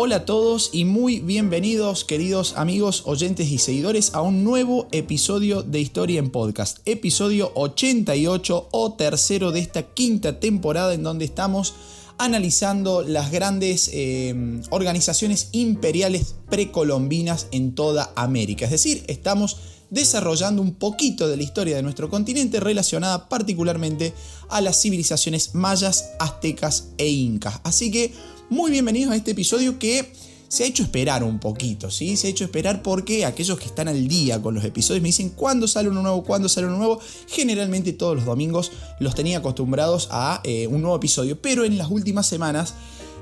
Hola 0.00 0.14
a 0.14 0.24
todos 0.24 0.70
y 0.72 0.84
muy 0.84 1.18
bienvenidos 1.18 2.04
queridos 2.04 2.54
amigos, 2.56 3.02
oyentes 3.06 3.48
y 3.48 3.58
seguidores 3.58 4.14
a 4.14 4.22
un 4.22 4.44
nuevo 4.44 4.86
episodio 4.92 5.64
de 5.64 5.80
Historia 5.80 6.20
en 6.20 6.30
Podcast, 6.30 6.78
episodio 6.84 7.50
88 7.56 8.68
o 8.70 8.92
tercero 8.92 9.50
de 9.50 9.58
esta 9.58 9.82
quinta 9.82 10.38
temporada 10.38 10.94
en 10.94 11.02
donde 11.02 11.24
estamos 11.24 11.74
analizando 12.16 13.02
las 13.02 13.32
grandes 13.32 13.90
eh, 13.92 14.60
organizaciones 14.70 15.48
imperiales 15.50 16.36
precolombinas 16.48 17.48
en 17.50 17.74
toda 17.74 18.12
América. 18.14 18.66
Es 18.66 18.70
decir, 18.70 19.02
estamos 19.08 19.56
desarrollando 19.90 20.62
un 20.62 20.74
poquito 20.74 21.26
de 21.26 21.36
la 21.36 21.42
historia 21.42 21.74
de 21.74 21.82
nuestro 21.82 22.08
continente 22.08 22.60
relacionada 22.60 23.28
particularmente 23.28 24.12
a 24.48 24.60
las 24.60 24.80
civilizaciones 24.80 25.56
mayas, 25.56 26.10
aztecas 26.20 26.90
e 26.98 27.08
incas. 27.08 27.60
Así 27.64 27.90
que 27.90 28.12
muy 28.50 28.70
bienvenidos 28.70 29.12
a 29.12 29.16
este 29.16 29.32
episodio 29.32 29.78
que 29.78 30.12
se 30.48 30.64
ha 30.64 30.66
hecho 30.66 30.82
esperar 30.82 31.22
un 31.22 31.38
poquito, 31.38 31.90
¿sí? 31.90 32.16
Se 32.16 32.26
ha 32.26 32.30
hecho 32.30 32.44
esperar 32.44 32.82
porque 32.82 33.26
aquellos 33.26 33.58
que 33.58 33.66
están 33.66 33.88
al 33.88 34.08
día 34.08 34.40
con 34.40 34.54
los 34.54 34.64
episodios 34.64 35.02
me 35.02 35.08
dicen 35.08 35.28
cuándo 35.30 35.68
sale 35.68 35.90
uno 35.90 36.00
nuevo, 36.00 36.24
cuándo 36.24 36.48
sale 36.48 36.66
uno 36.66 36.78
nuevo. 36.78 37.00
Generalmente 37.26 37.92
todos 37.92 38.16
los 38.16 38.24
domingos 38.24 38.72
los 38.98 39.14
tenía 39.14 39.38
acostumbrados 39.38 40.08
a 40.10 40.40
eh, 40.44 40.66
un 40.68 40.80
nuevo 40.80 40.96
episodio, 40.96 41.40
pero 41.42 41.64
en 41.64 41.76
las 41.76 41.90
últimas 41.90 42.26
semanas, 42.26 42.74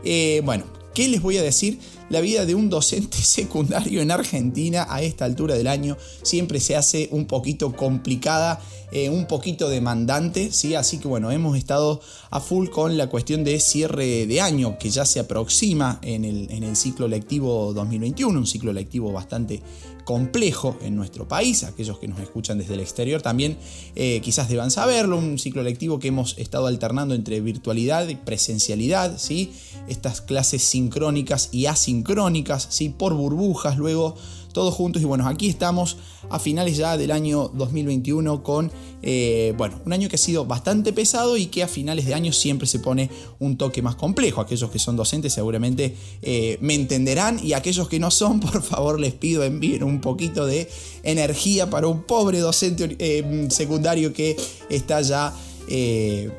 eh, 0.04 0.40
bueno, 0.44 0.64
¿qué 0.94 1.08
les 1.08 1.20
voy 1.20 1.36
a 1.38 1.42
decir? 1.42 1.80
La 2.08 2.20
vida 2.20 2.46
de 2.46 2.54
un 2.54 2.70
docente 2.70 3.16
secundario 3.22 4.00
en 4.00 4.10
Argentina 4.10 4.86
a 4.88 5.02
esta 5.02 5.24
altura 5.24 5.54
del 5.54 5.66
año 5.66 5.96
siempre 6.22 6.60
se 6.60 6.76
hace 6.76 7.08
un 7.10 7.26
poquito 7.26 7.74
complicada 7.74 8.60
eh, 8.92 9.10
un 9.10 9.26
poquito 9.26 9.68
demandante, 9.68 10.52
¿sí? 10.52 10.76
Así 10.76 10.98
que 10.98 11.08
bueno, 11.08 11.32
hemos 11.32 11.58
estado 11.58 12.00
a 12.30 12.38
full 12.38 12.68
con 12.68 12.96
la 12.96 13.08
cuestión 13.08 13.42
de 13.42 13.58
cierre 13.58 14.26
de 14.26 14.40
año 14.40 14.78
que 14.78 14.90
ya 14.90 15.04
se 15.04 15.18
aproxima 15.18 15.98
en 16.02 16.24
el, 16.24 16.48
en 16.52 16.62
el 16.62 16.76
ciclo 16.76 17.08
lectivo 17.08 17.72
2021, 17.72 18.38
un 18.38 18.46
ciclo 18.46 18.72
lectivo 18.72 19.12
bastante 19.12 19.60
complejo 20.06 20.76
en 20.82 20.94
nuestro 20.94 21.26
país, 21.26 21.64
aquellos 21.64 21.98
que 21.98 22.06
nos 22.06 22.20
escuchan 22.20 22.58
desde 22.58 22.74
el 22.74 22.80
exterior 22.80 23.22
también 23.22 23.58
eh, 23.96 24.20
quizás 24.22 24.48
deban 24.48 24.70
saberlo, 24.70 25.18
un 25.18 25.36
ciclo 25.36 25.64
lectivo 25.64 25.98
que 25.98 26.08
hemos 26.08 26.38
estado 26.38 26.68
alternando 26.68 27.12
entre 27.12 27.40
virtualidad 27.40 28.06
y 28.06 28.14
presencialidad, 28.14 29.18
¿sí? 29.18 29.52
estas 29.88 30.20
clases 30.20 30.62
sincrónicas 30.62 31.48
y 31.50 31.66
asincrónicas, 31.66 32.68
¿sí? 32.70 32.88
por 32.88 33.14
burbujas, 33.14 33.78
luego 33.78 34.14
todos 34.56 34.72
juntos. 34.72 35.02
Y 35.02 35.04
bueno, 35.04 35.28
aquí 35.28 35.50
estamos 35.50 35.98
a 36.30 36.38
finales 36.38 36.78
ya 36.78 36.96
del 36.96 37.10
año 37.10 37.50
2021 37.52 38.42
con, 38.42 38.72
eh, 39.02 39.52
bueno, 39.58 39.78
un 39.84 39.92
año 39.92 40.08
que 40.08 40.14
ha 40.14 40.18
sido 40.18 40.46
bastante 40.46 40.94
pesado 40.94 41.36
y 41.36 41.46
que 41.46 41.62
a 41.62 41.68
finales 41.68 42.06
de 42.06 42.14
año 42.14 42.32
siempre 42.32 42.66
se 42.66 42.78
pone 42.78 43.10
un 43.38 43.58
toque 43.58 43.82
más 43.82 43.96
complejo. 43.96 44.40
Aquellos 44.40 44.70
que 44.70 44.78
son 44.78 44.96
docentes 44.96 45.34
seguramente 45.34 45.94
eh, 46.22 46.56
me 46.62 46.74
entenderán 46.74 47.38
y 47.44 47.52
aquellos 47.52 47.86
que 47.90 47.98
no 47.98 48.10
son, 48.10 48.40
por 48.50 48.62
favor 48.62 48.98
les 48.98 49.12
pido 49.12 49.44
envíen 49.44 49.82
un 49.82 50.00
poquito 50.00 50.46
de 50.46 50.70
energía 51.02 51.68
para 51.68 51.86
un 51.86 52.04
pobre 52.04 52.38
docente 52.38 52.96
eh, 52.98 53.48
secundario 53.50 54.14
que 54.14 54.38
está 54.70 55.02
ya 55.02 55.34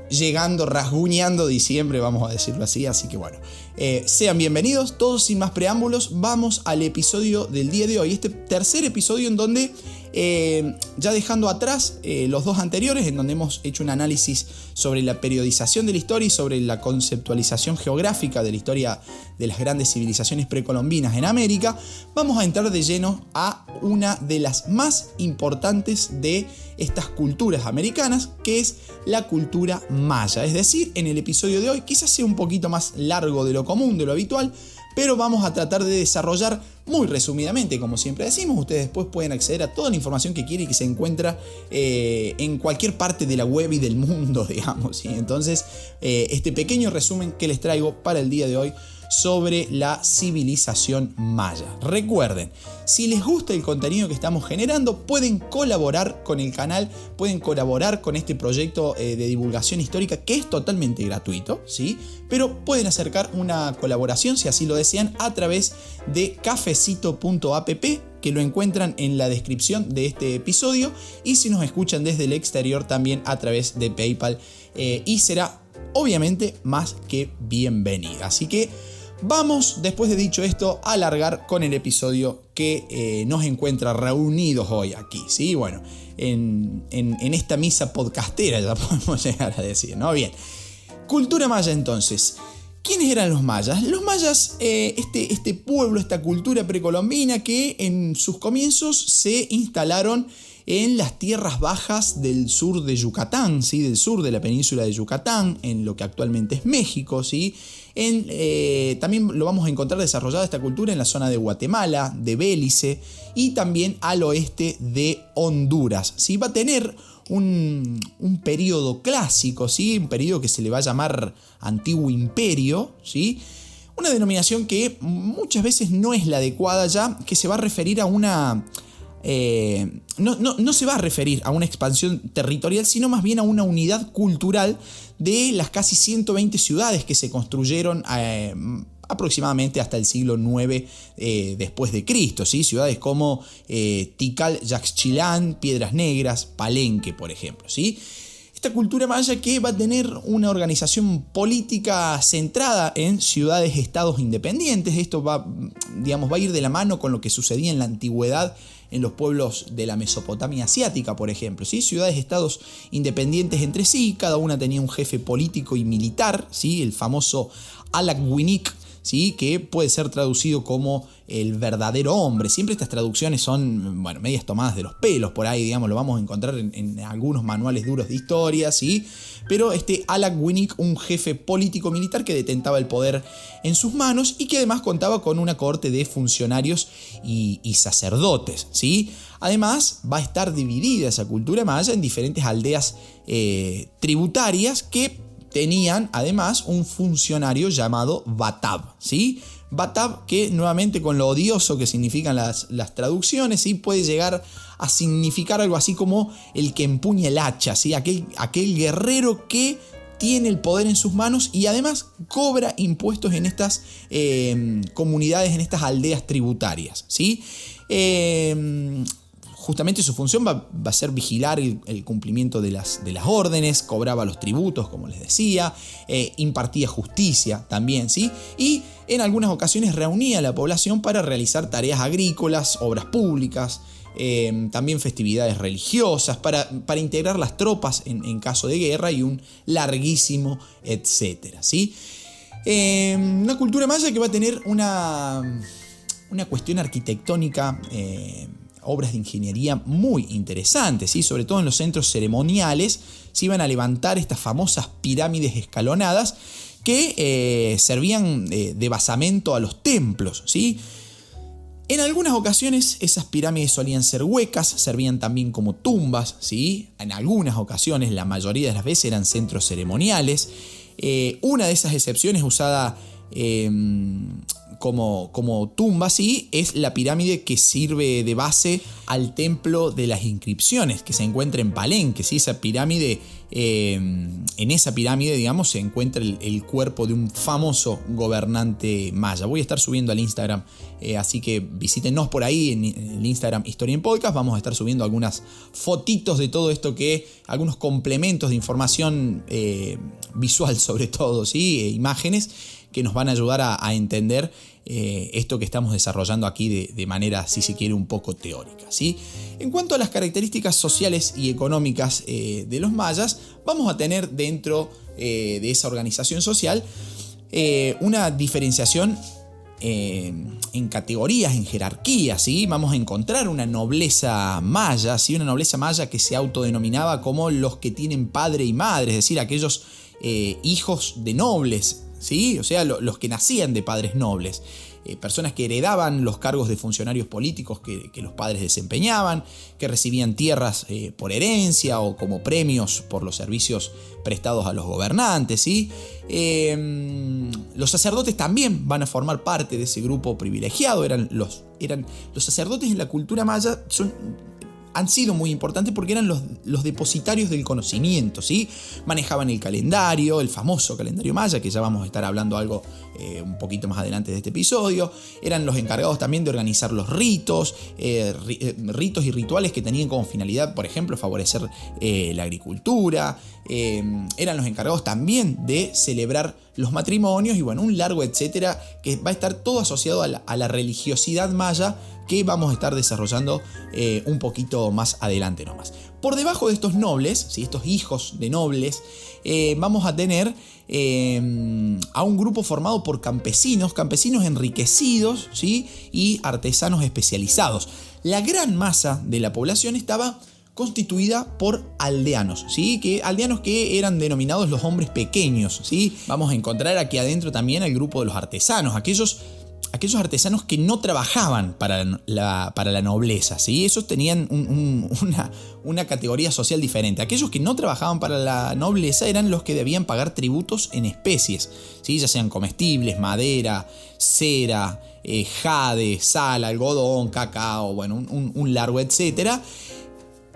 llegando, 0.09 0.65
rasguñando 0.65 1.47
diciembre, 1.47 1.99
vamos 1.99 2.27
a 2.27 2.31
decirlo 2.31 2.63
así. 2.63 2.85
Así 2.85 3.09
que 3.09 3.17
bueno, 3.17 3.37
eh, 3.77 4.03
sean 4.07 4.39
bienvenidos, 4.39 4.97
todos 4.97 5.23
sin 5.23 5.37
más 5.37 5.51
preámbulos, 5.51 6.19
vamos 6.19 6.61
al 6.65 6.81
episodio 6.81 7.45
del 7.45 7.69
día 7.69 7.85
de 7.85 7.99
hoy, 7.99 8.13
este 8.13 8.29
tercer 8.29 8.83
episodio 8.83 9.27
en 9.27 9.35
donde 9.35 9.71
eh, 10.13 10.75
ya 10.97 11.11
dejando 11.11 11.49
atrás 11.49 11.99
eh, 12.03 12.27
los 12.27 12.45
dos 12.45 12.59
anteriores, 12.59 13.07
en 13.07 13.15
donde 13.15 13.33
hemos 13.33 13.61
hecho 13.63 13.83
un 13.83 13.89
análisis 13.89 14.45
sobre 14.73 15.01
la 15.01 15.21
periodización 15.21 15.85
de 15.85 15.91
la 15.91 15.97
historia 15.97 16.27
y 16.27 16.29
sobre 16.29 16.59
la 16.61 16.81
conceptualización 16.81 17.77
geográfica 17.77 18.43
de 18.43 18.51
la 18.51 18.57
historia 18.57 19.01
de 19.37 19.47
las 19.47 19.59
grandes 19.59 19.93
civilizaciones 19.93 20.47
precolombinas 20.47 21.15
en 21.15 21.25
América, 21.25 21.77
vamos 22.15 22.37
a 22.37 22.43
entrar 22.43 22.69
de 22.71 22.81
lleno 22.81 23.25
a 23.33 23.65
una 23.81 24.15
de 24.15 24.39
las 24.39 24.69
más 24.69 25.09
importantes 25.17 26.21
de 26.21 26.47
estas 26.77 27.07
culturas 27.07 27.65
americanas, 27.65 28.29
que 28.43 28.59
es 28.59 28.77
la 29.05 29.27
cultura 29.27 29.81
maya. 29.89 30.45
Es 30.45 30.53
decir, 30.53 30.91
en 30.95 31.07
el 31.07 31.17
episodio 31.17 31.61
de 31.61 31.69
hoy 31.69 31.81
quizás 31.81 32.09
sea 32.09 32.25
un 32.25 32.35
poquito 32.35 32.69
más 32.69 32.93
largo 32.95 33.45
de 33.45 33.53
lo 33.53 33.65
común, 33.65 33.97
de 33.97 34.05
lo 34.05 34.11
habitual, 34.11 34.53
pero 34.97 35.15
vamos 35.15 35.45
a 35.45 35.53
tratar 35.53 35.83
de 35.83 35.95
desarrollar 35.95 36.59
muy 36.87 37.05
resumidamente, 37.05 37.79
como 37.79 37.97
siempre 37.97 38.25
decimos, 38.25 38.57
ustedes 38.57 38.85
después 38.85 39.05
pueden 39.11 39.31
acceder 39.31 39.61
a 39.61 39.71
toda 39.71 39.91
la 39.91 39.95
información 39.95 40.33
que 40.33 40.43
quieren 40.43 40.63
y 40.63 40.67
que 40.67 40.73
se 40.73 40.85
encuentra 40.85 41.37
eh, 41.69 42.33
en 42.39 42.57
cualquier 42.57 42.97
parte 42.97 43.27
de 43.27 43.37
la 43.37 43.45
web 43.45 43.71
y 43.73 43.77
del 43.77 43.95
mundo, 43.95 44.43
digamos. 44.45 45.05
y 45.05 45.09
Entonces, 45.09 45.65
eh, 46.01 46.25
este 46.31 46.51
pequeño 46.51 46.89
resumen 46.89 47.31
que 47.33 47.47
les 47.47 47.59
traigo 47.59 47.93
para 48.01 48.19
el 48.19 48.31
día 48.31 48.47
de 48.47 48.57
hoy 48.57 48.73
sobre 49.09 49.67
la 49.71 50.03
civilización 50.03 51.13
maya. 51.17 51.65
Recuerden, 51.81 52.51
si 52.85 53.07
les 53.07 53.23
gusta 53.23 53.53
el 53.53 53.61
contenido 53.61 54.07
que 54.07 54.13
estamos 54.13 54.45
generando, 54.45 55.05
pueden 55.05 55.39
colaborar 55.39 56.23
con 56.23 56.39
el 56.39 56.53
canal, 56.53 56.89
pueden 57.17 57.39
colaborar 57.39 58.01
con 58.01 58.15
este 58.15 58.35
proyecto 58.35 58.95
eh, 58.97 59.15
de 59.15 59.27
divulgación 59.27 59.79
histórica 59.79 60.17
que 60.17 60.35
es 60.35 60.49
totalmente 60.49 61.03
gratuito, 61.03 61.61
¿sí? 61.65 61.97
Pero 62.29 62.63
pueden 62.65 62.87
acercar 62.87 63.29
una 63.33 63.75
colaboración, 63.79 64.37
si 64.37 64.47
así 64.47 64.65
lo 64.65 64.75
desean, 64.75 65.15
a 65.19 65.33
través 65.33 65.73
de 66.13 66.37
cafecito.app 66.41 67.85
que 68.21 68.31
lo 68.31 68.41
encuentran 68.41 68.95
en 68.97 69.17
la 69.17 69.29
descripción 69.29 69.89
de 69.89 70.05
este 70.05 70.35
episodio 70.35 70.91
y 71.23 71.35
si 71.35 71.49
nos 71.49 71.63
escuchan 71.63 72.03
desde 72.03 72.25
el 72.25 72.33
exterior 72.33 72.85
también 72.85 73.21
a 73.25 73.37
través 73.37 73.77
de 73.77 73.91
PayPal 73.91 74.39
eh, 74.75 75.03
y 75.05 75.19
será 75.19 75.61
obviamente 75.93 76.55
más 76.63 76.95
que 77.07 77.29
bienvenida. 77.39 78.27
Así 78.27 78.47
que 78.47 78.69
Vamos, 79.21 79.81
después 79.81 80.11
de 80.11 80.15
dicho 80.15 80.43
esto, 80.43 80.79
a 80.83 80.93
alargar 80.93 81.47
con 81.47 81.63
el 81.63 81.73
episodio 81.73 82.43
que 82.53 82.85
eh, 82.89 83.25
nos 83.25 83.43
encuentra 83.45 83.93
reunidos 83.93 84.69
hoy 84.69 84.93
aquí, 84.93 85.23
¿sí? 85.27 85.55
Bueno, 85.55 85.81
en, 86.17 86.85
esta 87.33 87.57
misa 87.57 87.93
podcastera 87.93 88.59
ya 88.59 88.75
podemos 88.75 89.23
llegar 89.23 89.55
a 89.57 89.61
decir, 89.61 89.97
¿no? 89.97 90.11
Bien, 90.13 90.31
cultura 91.07 91.47
maya 91.47 91.71
entonces. 91.71 92.37
¿Quiénes 92.83 93.11
eran 93.11 93.31
los 93.31 93.41
mayas? 93.41 93.83
Los 93.83 94.01
mayas, 94.03 94.55
eh, 94.59 94.93
este, 94.97 95.33
este 95.33 95.53
pueblo, 95.55 95.99
esta 95.99 96.21
cultura 96.21 96.65
precolombina 96.65 97.43
que 97.43 97.75
en 97.79 98.15
sus 98.15 98.37
comienzos 98.37 98.97
se 98.97 99.47
instalaron 99.49 100.27
en 100.69 100.97
las 100.97 101.17
tierras 101.17 101.61
bajas 101.61 102.21
del 102.21 102.49
sur 102.49 102.83
de 102.83 102.93
Yucatán, 102.97 103.63
¿sí? 103.63 103.81
del 103.81 103.95
sur 103.95 104.21
de 104.21 104.31
la 104.31 104.41
península 104.41 104.83
de 104.83 104.91
Yucatán, 104.91 105.57
en 105.61 105.85
lo 105.85 105.95
que 105.95 106.03
actualmente 106.03 106.55
es 106.55 106.65
México. 106.65 107.23
¿sí? 107.23 107.55
En, 107.95 108.25
eh, 108.27 108.97
también 108.99 109.39
lo 109.39 109.45
vamos 109.45 109.65
a 109.65 109.69
encontrar 109.69 110.01
desarrollada 110.01 110.43
esta 110.43 110.59
cultura 110.59 110.91
en 110.91 110.99
la 110.99 111.05
zona 111.05 111.29
de 111.29 111.37
Guatemala, 111.37 112.13
de 112.19 112.35
Bélice 112.35 112.99
y 113.33 113.51
también 113.51 113.95
al 114.01 114.21
oeste 114.23 114.75
de 114.79 115.21
Honduras. 115.35 116.13
¿sí? 116.17 116.35
Va 116.35 116.47
a 116.47 116.53
tener 116.53 116.93
un, 117.29 117.97
un 118.19 118.41
periodo 118.41 119.01
clásico, 119.01 119.69
¿sí? 119.69 119.97
un 119.97 120.09
periodo 120.09 120.41
que 120.41 120.49
se 120.49 120.61
le 120.61 120.69
va 120.69 120.79
a 120.79 120.81
llamar 120.81 121.33
Antiguo 121.61 122.09
Imperio, 122.09 122.91
¿sí? 123.03 123.39
una 123.95 124.09
denominación 124.09 124.67
que 124.67 124.97
muchas 124.99 125.63
veces 125.63 125.91
no 125.91 126.13
es 126.13 126.27
la 126.27 126.37
adecuada 126.37 126.87
ya, 126.87 127.17
que 127.25 127.35
se 127.35 127.47
va 127.47 127.55
a 127.55 127.57
referir 127.57 128.01
a 128.01 128.05
una 128.05 128.65
eh, 129.29 129.99
no, 130.17 130.71
se 130.71 130.85
va 130.85 130.95
a 130.95 130.97
referir 130.99 131.41
a 131.43 131.51
una 131.51 131.65
expansión 131.65 132.19
territorial, 132.31 132.85
sino 132.85 133.09
más 133.09 133.23
bien 133.23 133.39
a 133.39 133.41
una 133.41 133.63
unidad 133.63 134.13
cultural 134.13 134.77
de 135.19 135.51
las 135.51 135.69
casi 135.69 135.97
120 135.97 136.57
ciudades 136.57 137.03
que 137.03 137.13
se 137.13 137.29
construyeron 137.29 138.05
eh, 138.17 138.55
aproximadamente 139.09 139.81
hasta 139.81 139.97
el 139.97 140.05
siglo 140.05 140.37
IX 140.37 140.85
eh, 141.17 141.55
después 141.57 141.91
de 141.91 142.05
Cristo, 142.05 142.45
¿sí? 142.45 142.63
ciudades 142.63 142.99
como 142.99 143.43
Tikal, 143.67 144.61
Yaxchilán, 144.61 145.55
Piedras 145.55 145.91
Negras, 145.91 146.45
Palenque, 146.45 147.11
por 147.11 147.29
ejemplo. 147.29 147.67
¿sí? 147.67 147.99
Esta 148.55 148.71
cultura 148.71 149.07
maya 149.07 149.41
que 149.41 149.59
va 149.59 149.69
a 149.69 149.77
tener 149.77 150.09
una 150.23 150.49
organización 150.49 151.21
política 151.33 152.21
centrada 152.21 152.93
en 152.95 153.19
ciudades-estados 153.19 154.19
independientes. 154.19 154.95
Esto 154.95 155.21
va, 155.21 155.45
digamos, 155.97 156.31
va 156.31 156.37
a 156.37 156.39
ir 156.39 156.53
de 156.53 156.61
la 156.61 156.69
mano 156.69 156.97
con 156.97 157.11
lo 157.11 157.19
que 157.19 157.29
sucedía 157.29 157.71
en 157.71 157.79
la 157.79 157.85
antigüedad 157.85 158.55
en 158.91 159.01
los 159.01 159.13
pueblos 159.13 159.67
de 159.71 159.85
la 159.85 159.95
Mesopotamia 159.95 160.65
asiática, 160.65 161.15
por 161.15 161.29
ejemplo. 161.29 161.65
¿sí? 161.65 161.81
Ciudades-estados 161.81 162.59
independientes 162.91 163.61
entre 163.61 163.85
sí, 163.85 164.15
cada 164.17 164.37
una 164.37 164.57
tenía 164.57 164.81
un 164.81 164.89
jefe 164.89 165.19
político 165.19 165.75
y 165.75 165.83
militar, 165.83 166.47
¿sí? 166.51 166.81
el 166.81 166.93
famoso 166.93 167.49
Alak 167.91 168.19
Winik 168.21 168.73
que 169.37 169.59
puede 169.59 169.89
ser 169.89 170.09
traducido 170.09 170.63
como 170.63 171.07
el 171.27 171.53
verdadero 171.53 172.15
hombre. 172.15 172.49
Siempre 172.49 172.73
estas 172.73 172.89
traducciones 172.89 173.41
son, 173.41 174.01
bueno, 174.01 174.19
medias 174.19 174.45
tomadas 174.45 174.75
de 174.75 174.83
los 174.83 174.93
pelos 174.95 175.31
por 175.31 175.47
ahí, 175.47 175.63
digamos, 175.63 175.89
lo 175.89 175.95
vamos 175.95 176.17
a 176.17 176.21
encontrar 176.21 176.57
en, 176.57 176.99
algunos 176.99 177.43
manuales 177.43 177.85
duros 177.85 178.07
de 178.07 178.15
historia, 178.15 178.71
¿sí? 178.71 179.05
Pero 179.47 179.71
este 179.71 180.03
Alak 180.07 180.35
Winnick, 180.37 180.75
un 180.77 180.97
jefe 180.97 181.35
político 181.35 181.91
militar 181.91 182.23
que 182.23 182.33
detentaba 182.33 182.77
el 182.77 182.87
poder 182.87 183.23
en 183.63 183.75
sus 183.75 183.93
manos 183.93 184.35
y 184.37 184.47
que 184.47 184.57
además 184.57 184.81
contaba 184.81 185.21
con 185.21 185.39
una 185.39 185.57
corte 185.57 185.91
de 185.91 186.05
funcionarios 186.05 186.89
y, 187.23 187.59
sacerdotes, 187.75 188.67
¿sí? 188.71 189.11
Además, 189.39 190.01
va 190.11 190.17
a 190.17 190.21
estar 190.21 190.53
dividida 190.53 191.09
esa 191.09 191.25
cultura 191.25 191.63
maya 191.63 191.93
en 191.93 192.01
diferentes 192.01 192.43
aldeas 192.43 192.95
eh, 193.27 193.87
tributarias 193.99 194.81
que 194.81 195.26
tenían 195.57 196.07
además 196.13 196.65
un 196.67 196.85
funcionario 196.85 197.69
llamado 197.69 198.21
Batab, 198.27 198.93
¿sí? 198.99 199.41
Batab, 199.71 200.27
que 200.27 200.51
nuevamente 200.51 201.01
con 201.01 201.17
lo 201.17 201.27
odioso 201.27 201.79
que 201.79 201.87
significan 201.87 202.35
las, 202.35 202.67
las 202.69 202.93
traducciones, 202.93 203.61
¿sí? 203.61 203.73
puede 203.73 204.03
llegar 204.03 204.43
a 204.77 204.87
significar 204.87 205.59
algo 205.59 205.75
así 205.75 205.95
como 205.95 206.31
el 206.53 206.75
que 206.75 206.83
empuña 206.83 207.29
el 207.29 207.39
hacha, 207.39 207.75
¿sí? 207.75 207.95
aquel, 207.95 208.27
aquel 208.37 208.75
guerrero 208.75 209.47
que 209.47 209.79
tiene 210.19 210.47
el 210.47 210.59
poder 210.59 210.85
en 210.85 210.95
sus 210.95 211.13
manos 211.13 211.49
y 211.53 211.65
además 211.65 212.05
cobra 212.27 212.75
impuestos 212.77 213.33
en 213.33 213.47
estas 213.47 213.81
eh, 214.11 214.81
comunidades, 214.93 215.53
en 215.53 215.61
estas 215.61 215.81
aldeas 215.81 216.27
tributarias. 216.27 217.03
¿sí? 217.07 217.43
Eh, 217.89 219.03
justamente 219.67 220.01
su 220.01 220.13
función 220.13 220.47
va, 220.47 220.65
a 220.85 220.93
ser 220.93 221.11
vigilar 221.11 221.59
el, 221.59 222.05
cumplimiento 222.05 222.61
de 222.61 222.71
las, 222.71 223.03
de 223.03 223.11
las, 223.11 223.25
órdenes, 223.25 223.83
cobraba 223.83 224.23
los 224.23 224.39
tributos, 224.39 224.87
como 224.87 225.09
les 225.09 225.19
decía, 225.19 225.73
eh, 226.07 226.31
impartía 226.37 226.87
justicia 226.87 227.65
también, 227.67 228.09
¿sí? 228.09 228.31
Y 228.57 228.83
en 229.09 229.19
algunas 229.19 229.49
ocasiones 229.49 229.93
reunía 229.93 230.39
a 230.39 230.41
la 230.41 230.55
población 230.55 231.01
para 231.01 231.21
realizar 231.21 231.69
tareas 231.69 231.99
agrícolas, 231.99 232.77
obras 232.79 233.03
públicas, 233.07 233.81
eh, 234.15 234.69
también 234.71 235.01
festividades 235.01 235.57
religiosas, 235.57 236.37
para, 236.37 236.69
para 236.85 237.01
integrar 237.01 237.37
las 237.37 237.57
tropas 237.57 238.03
en, 238.05 238.39
caso 238.39 238.69
de 238.69 238.79
guerra 238.79 239.11
y 239.11 239.21
un 239.21 239.41
larguísimo 239.65 240.59
etcétera, 240.81 241.61
¿sí? 241.61 241.93
Eh, 242.63 243.17
una 243.17 243.57
cultura 243.57 243.85
maya 243.85 244.13
que 244.13 244.19
va 244.19 244.27
a 244.27 244.31
tener 244.31 244.61
una, 244.63 245.61
una 246.31 246.45
cuestión 246.45 246.79
arquitectónica 246.79 247.81
obras 248.87 249.11
de 249.11 249.19
ingeniería 249.19 249.75
muy 249.85 250.25
interesantes, 250.29 251.11
¿sí? 251.11 251.21
sobre 251.21 251.45
todo 251.45 251.59
en 251.59 251.65
los 251.65 251.75
centros 251.75 252.09
ceremoniales, 252.09 252.99
se 253.33 253.45
iban 253.45 253.61
a 253.61 253.67
levantar 253.67 254.17
estas 254.17 254.39
famosas 254.39 254.89
pirámides 255.01 255.55
escalonadas 255.57 256.35
que 256.83 257.13
eh, 257.17 257.77
servían 257.79 258.47
eh, 258.49 258.73
de 258.75 258.89
basamento 258.89 259.55
a 259.55 259.59
los 259.59 259.83
templos. 259.83 260.43
¿sí? 260.45 260.79
En 261.89 261.99
algunas 261.99 262.33
ocasiones 262.33 262.97
esas 263.01 263.25
pirámides 263.25 263.73
solían 263.73 264.03
ser 264.03 264.23
huecas, 264.23 264.67
servían 264.67 265.19
también 265.19 265.51
como 265.51 265.75
tumbas, 265.75 266.35
¿sí? 266.39 266.89
en 266.97 267.11
algunas 267.11 267.57
ocasiones, 267.57 268.11
la 268.11 268.23
mayoría 268.23 268.69
de 268.69 268.73
las 268.73 268.85
veces 268.85 269.05
eran 269.05 269.25
centros 269.25 269.67
ceremoniales. 269.67 270.49
Eh, 270.97 271.39
una 271.41 271.67
de 271.67 271.73
esas 271.73 271.93
excepciones 271.93 272.41
usada 272.41 272.97
como, 274.79 275.31
como 275.31 275.69
tumba, 275.69 276.09
sí, 276.09 276.49
es 276.51 276.75
la 276.75 276.93
pirámide 276.93 277.43
que 277.43 277.57
sirve 277.57 278.23
de 278.23 278.35
base 278.35 278.81
al 279.05 279.33
templo 279.33 279.91
de 279.91 280.07
las 280.07 280.23
inscripciones, 280.23 281.03
que 281.03 281.13
se 281.13 281.23
encuentra 281.23 281.61
en 281.61 281.71
Palenque, 281.71 282.23
¿sí? 282.23 282.35
esa 282.35 282.59
pirámide, 282.59 283.19
eh, 283.51 283.95
en 283.95 284.71
esa 284.71 284.93
pirámide, 284.93 285.35
digamos, 285.35 285.69
se 285.69 285.79
encuentra 285.79 286.21
el, 286.21 286.63
cuerpo 286.63 287.07
de 287.07 287.13
un 287.13 287.29
famoso 287.29 287.99
gobernante 288.09 289.11
maya. 289.13 289.45
Voy 289.45 289.59
a 289.59 289.61
estar 289.61 289.79
subiendo 289.79 290.11
al 290.11 290.19
Instagram, 290.19 290.63
eh, 290.99 291.17
así 291.17 291.39
que 291.39 291.59
visítenos 291.59 292.27
por 292.27 292.43
ahí 292.43 292.71
en, 292.71 292.85
el 292.85 293.25
Instagram 293.25 293.63
Historia 293.65 293.95
en 293.95 294.01
Podcast, 294.01 294.35
vamos 294.35 294.55
a 294.55 294.57
estar 294.57 294.75
subiendo 294.75 295.03
algunas 295.03 295.43
fotitos 295.71 296.37
de 296.37 296.49
todo 296.49 296.69
esto 296.71 296.93
que, 296.93 297.27
algunos 297.47 297.77
complementos 297.77 298.49
de 298.49 298.55
información 298.55 299.43
eh, 299.47 299.97
visual 300.35 300.77
sobre 300.77 301.07
todo, 301.07 301.45
¿sí? 301.45 301.93
imágenes 301.95 302.49
que 302.97 303.03
nos 303.03 303.13
van 303.13 303.29
a 303.29 303.31
ayudar 303.33 303.61
a, 303.61 303.93
entender 303.93 304.51
eh, 304.87 305.29
esto 305.35 305.59
que 305.59 305.65
estamos 305.65 305.93
desarrollando 305.93 306.47
aquí 306.47 306.87
de, 306.87 307.05
manera, 307.05 307.45
si 307.45 307.61
se 307.61 307.75
quiere, 307.75 307.93
un 307.93 308.07
poco 308.07 308.35
teórica. 308.35 308.85
¿sí? 308.89 309.19
En 309.59 309.69
cuanto 309.69 309.93
a 309.93 309.99
las 309.99 310.09
características 310.09 310.75
sociales 310.75 311.35
y 311.37 311.51
económicas 311.51 312.23
eh, 312.25 312.65
de 312.67 312.79
los 312.79 312.91
mayas, 312.91 313.39
vamos 313.67 313.87
a 313.87 313.97
tener 313.97 314.31
dentro 314.31 314.89
eh, 315.15 315.59
de 315.61 315.69
esa 315.69 315.87
organización 315.87 316.41
social 316.41 316.83
una 318.01 318.31
diferenciación 318.31 319.15
en 319.79 320.87
categorías, 320.89 321.53
en 321.53 321.67
jerarquías, 321.67 322.41
¿sí? 322.41 322.65
Vamos 322.65 322.93
a 322.93 322.95
encontrar 322.95 323.47
una 323.47 323.67
nobleza 323.67 324.59
maya, 324.63 325.19
¿sí? 325.19 325.35
Una 325.35 325.45
nobleza 325.45 325.77
maya 325.77 326.09
que 326.09 326.17
se 326.17 326.35
autodenominaba 326.35 327.21
como 327.21 327.51
los 327.51 327.77
que 327.77 327.91
tienen 327.91 328.27
padre 328.27 328.65
y 328.65 328.73
madre, 328.73 329.11
es 329.11 329.17
decir, 329.17 329.39
aquellos 329.39 329.83
hijos 330.63 331.13
de 331.17 331.35
nobles, 331.35 332.06
¿sí? 332.19 332.59
O 332.59 332.63
sea, 332.63 332.83
los 332.83 333.17
que 333.17 333.27
nacían 333.27 333.73
de 333.73 333.83
padres 333.83 334.15
nobles. 334.15 334.61
Eh, 335.07 335.15
personas 335.15 335.53
que 335.53 335.63
heredaban 335.63 336.25
los 336.25 336.37
cargos 336.37 336.67
de 336.67 336.75
funcionarios 336.75 337.27
políticos 337.27 337.79
que, 337.79 338.11
los 338.21 338.33
padres 338.33 338.61
desempeñaban, 338.61 339.45
que 339.79 339.87
recibían 339.87 340.35
tierras 340.35 340.85
eh, 340.89 341.13
por 341.15 341.31
herencia 341.31 342.01
o 342.01 342.17
como 342.17 342.43
premios 342.43 343.03
por 343.07 343.23
los 343.23 343.37
servicios 343.37 343.93
prestados 344.25 344.65
a 344.65 344.73
los 344.73 344.85
gobernantes. 344.85 345.61
¿sí? 345.61 345.89
Em, 346.27 347.49
los 347.75 347.89
sacerdotes 347.89 348.35
también 348.35 348.85
van 348.85 349.03
a 349.03 349.07
formar 349.07 349.45
parte 349.45 349.77
de 349.77 349.83
ese 349.83 350.01
grupo 350.01 350.37
privilegiado. 350.37 351.05
Eran 351.05 351.29
los, 351.31 351.63
eran, 351.79 352.05
los 352.33 352.43
sacerdotes 352.43 352.91
en 352.91 352.97
la 352.97 353.07
cultura 353.07 353.45
maya 353.45 353.85
son 353.87 354.11
han 354.97 355.07
sido 355.07 355.35
muy 355.35 355.51
importantes 355.51 355.93
porque 355.93 356.13
eran 356.13 356.27
los, 356.27 356.83
depositarios 356.83 357.51
del 357.51 357.63
conocimiento, 357.63 358.41
¿sí? 358.41 358.67
Manejaban 359.05 359.49
el 359.51 359.59
calendario, 359.59 360.41
el 360.41 360.49
famoso 360.49 360.97
calendario 360.97 361.35
maya, 361.35 361.59
que 361.59 361.69
ya 361.69 361.81
vamos 361.81 362.01
a 362.01 362.05
estar 362.07 362.23
hablando 362.23 362.57
algo 362.57 362.81
eh, 363.19 363.43
un 363.43 363.59
poquito 363.59 363.87
más 363.87 363.99
adelante 363.99 364.31
de 364.31 364.37
este 364.37 364.49
episodio. 364.49 365.11
Eran 365.41 365.67
los 365.67 365.75
encargados 365.75 366.17
también 366.17 366.43
de 366.43 366.49
organizar 366.49 366.91
los 366.91 367.09
ritos, 367.09 367.75
eh, 367.99 368.33
eh, 368.49 368.75
ritos 368.87 369.23
y 369.25 369.31
rituales 369.31 369.71
que 369.71 369.83
tenían 369.83 370.09
como 370.09 370.25
finalidad, 370.25 370.73
por 370.73 370.87
ejemplo, 370.87 371.15
favorecer 371.15 371.61
la 372.01 372.43
agricultura. 372.43 373.37
eran 373.69 374.57
los 374.57 374.65
encargados 374.65 375.03
también 375.03 375.65
de 375.67 375.91
celebrar 375.93 376.55
los 376.75 376.91
matrimonios 376.91 377.57
y 377.57 377.61
bueno, 377.61 377.81
un 377.81 377.97
largo 377.97 378.23
etcétera 378.23 378.81
que 379.03 379.17
va 379.17 379.29
a 379.29 379.33
estar 379.33 379.53
todo 379.55 379.79
asociado 379.79 380.23
a 380.23 380.57
la 380.57 380.67
religiosidad 380.67 381.49
maya 381.49 381.97
que 382.27 382.43
vamos 382.43 382.69
a 382.69 382.73
estar 382.73 382.93
desarrollando 382.93 383.61
eh, 383.93 384.23
un 384.25 384.39
poquito 384.39 384.91
más 384.91 385.17
adelante 385.21 385.65
nomás. 385.65 385.93
Por 386.21 386.35
debajo 386.35 386.67
de 386.67 386.73
estos 386.73 386.95
nobles, 386.95 387.47
¿sí? 387.49 387.63
estos 387.63 387.85
hijos 387.85 388.35
de 388.39 388.49
nobles, 388.49 389.03
eh, 389.43 389.75
vamos 389.77 390.05
a 390.05 390.15
tener 390.15 390.53
eh, 390.87 391.99
a 392.13 392.23
un 392.23 392.37
grupo 392.37 392.63
formado 392.63 393.03
por 393.03 393.21
campesinos, 393.21 393.93
campesinos 393.93 394.43
enriquecidos 394.43 395.49
¿sí? 395.53 395.87
y 396.11 396.39
artesanos 396.43 397.03
especializados. 397.03 397.87
La 398.23 398.41
gran 398.41 398.75
masa 398.75 399.21
de 399.25 399.39
la 399.39 399.53
población 399.53 399.95
estaba 399.95 400.39
constituida 400.77 401.57
por 401.57 401.83
aldeanos, 401.97 402.65
¿sí? 402.69 402.99
Que, 402.99 403.23
aldeanos 403.23 403.61
que 403.61 403.97
eran 403.97 404.19
denominados 404.19 404.69
los 404.69 404.83
hombres 404.83 405.09
pequeños. 405.09 405.81
¿sí? 405.83 406.15
Vamos 406.27 406.51
a 406.51 406.53
encontrar 406.53 406.99
aquí 406.99 407.17
adentro 407.17 407.51
también 407.51 407.81
el 407.81 407.95
grupo 407.95 408.19
de 408.19 408.27
los 408.27 408.35
artesanos, 408.35 408.95
aquellos 408.95 409.41
aquellos 409.91 410.19
artesanos 410.19 410.63
que 410.63 410.77
no 410.77 410.99
trabajaban 410.99 411.73
para 411.73 412.05
la, 412.25 412.73
para 412.75 412.91
la 412.91 413.01
nobleza, 413.01 413.59
¿sí? 413.59 413.85
Esos 413.85 414.07
tenían 414.07 414.47
una, 414.49 415.51
una, 415.83 416.05
categoría 416.05 416.51
social 416.51 416.81
diferente. 416.81 417.21
Aquellos 417.21 417.49
que 417.49 417.59
no 417.59 417.75
trabajaban 417.75 418.19
para 418.19 418.37
la 418.37 418.75
nobleza 418.75 419.27
eran 419.27 419.49
los 419.49 419.63
que 419.63 419.73
debían 419.73 420.05
pagar 420.05 420.33
tributos 420.33 420.89
en 420.93 421.05
especies, 421.05 421.69
¿sí? 422.01 422.19
Ya 422.19 422.27
sean 422.27 422.49
comestibles, 422.49 423.19
madera, 423.19 423.87
cera, 424.17 425.01
eh, 425.23 425.45
jade, 425.45 426.19
sal, 426.21 426.63
algodón, 426.63 427.29
cacao, 427.29 427.93
bueno, 427.93 428.15
un, 428.15 428.51
un 428.55 428.73
largo 428.73 428.99
etcétera 428.99 429.61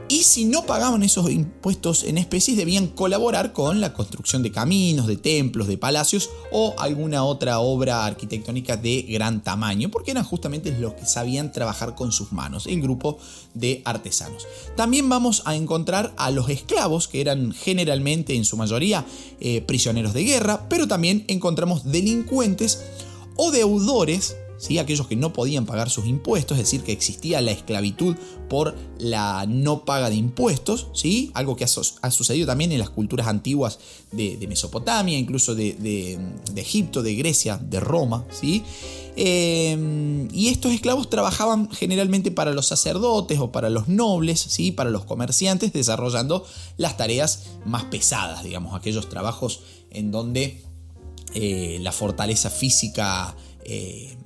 y 0.09 0.23
si 0.23 0.45
no 0.45 0.65
pagaban 0.65 1.03
esos 1.03 1.29
impuestos 1.31 2.03
en 2.03 2.17
especies 2.17 2.57
debían 2.57 2.87
colaborar 2.87 3.53
con 3.53 3.79
la 3.79 3.93
construcción 3.93 4.43
de 4.43 4.51
caminos, 4.51 5.07
de 5.07 5.17
templos, 5.17 5.67
de 5.67 5.77
palacios 5.77 6.29
o 6.51 6.75
alguna 6.77 7.23
otra 7.23 7.59
obra 7.59 8.05
arquitectónica 8.05 8.75
de 8.75 9.03
gran 9.03 9.41
tamaño, 9.41 9.89
porque 9.89 10.11
eran 10.11 10.23
justamente 10.23 10.77
los 10.77 10.95
que 10.95 11.05
sabían 11.05 11.51
trabajar 11.51 11.95
con 11.95 12.11
sus 12.11 12.33
manos, 12.33 12.67
el 12.67 12.81
grupo 12.81 13.19
de 13.53 13.81
artesanos. 13.85 14.47
También 14.75 15.07
vamos 15.07 15.43
a 15.45 15.55
encontrar 15.55 16.13
a 16.17 16.29
los 16.29 16.49
esclavos, 16.49 17.07
que 17.07 17.21
eran 17.21 17.53
generalmente 17.53 18.35
en 18.35 18.43
su 18.43 18.57
mayoría 18.57 19.05
eh, 19.39 19.61
prisioneros 19.61 20.13
de 20.13 20.23
guerra, 20.23 20.67
pero 20.67 20.87
también 20.87 21.23
encontramos 21.27 21.91
delincuentes 21.91 22.83
o 23.37 23.51
deudores 23.51 24.35
aquellos 24.77 25.07
que 25.07 25.15
no 25.15 25.33
podían 25.33 25.65
pagar 25.65 25.89
sus 25.89 26.05
impuestos, 26.05 26.57
es 26.57 26.65
decir, 26.65 26.83
que 26.83 26.91
existía 26.91 27.41
la 27.41 27.51
esclavitud 27.51 28.15
por 28.47 28.75
la 28.99 29.45
no 29.47 29.85
paga 29.85 30.09
de 30.09 30.15
impuestos, 30.15 30.87
¿sí? 30.93 31.31
algo 31.33 31.55
que 31.55 31.63
ha, 31.63 32.11
sucedido 32.11 32.47
también 32.47 32.71
en 32.71 32.79
las 32.79 32.89
culturas 32.89 33.27
antiguas 33.27 33.79
de, 34.11 34.45
Mesopotamia, 34.47 35.17
incluso 35.17 35.55
de, 35.55 36.19
Egipto, 36.55 37.01
de 37.01 37.15
Grecia, 37.15 37.57
de 37.57 37.79
Roma. 37.79 38.25
¿sí? 38.29 38.63
Em, 39.15 40.27
y 40.33 40.49
estos 40.49 40.71
esclavos 40.71 41.09
trabajaban 41.09 41.69
generalmente 41.71 42.31
para 42.31 42.53
los 42.53 42.67
sacerdotes 42.67 43.39
o 43.39 43.51
para 43.51 43.69
los 43.69 43.87
nobles, 43.87 44.39
¿sí? 44.39 44.71
para 44.71 44.89
los 44.89 45.05
comerciantes, 45.05 45.73
desarrollando 45.73 46.45
las 46.77 46.97
tareas 46.97 47.43
más 47.65 47.85
pesadas, 47.85 48.43
digamos, 48.43 48.75
aquellos 48.75 49.09
trabajos 49.09 49.61
en 49.89 50.11
donde 50.11 50.61
eh, 51.33 51.79
la 51.81 51.91
fortaleza 51.91 52.49
física 52.49 53.35
eh, 53.63 54.17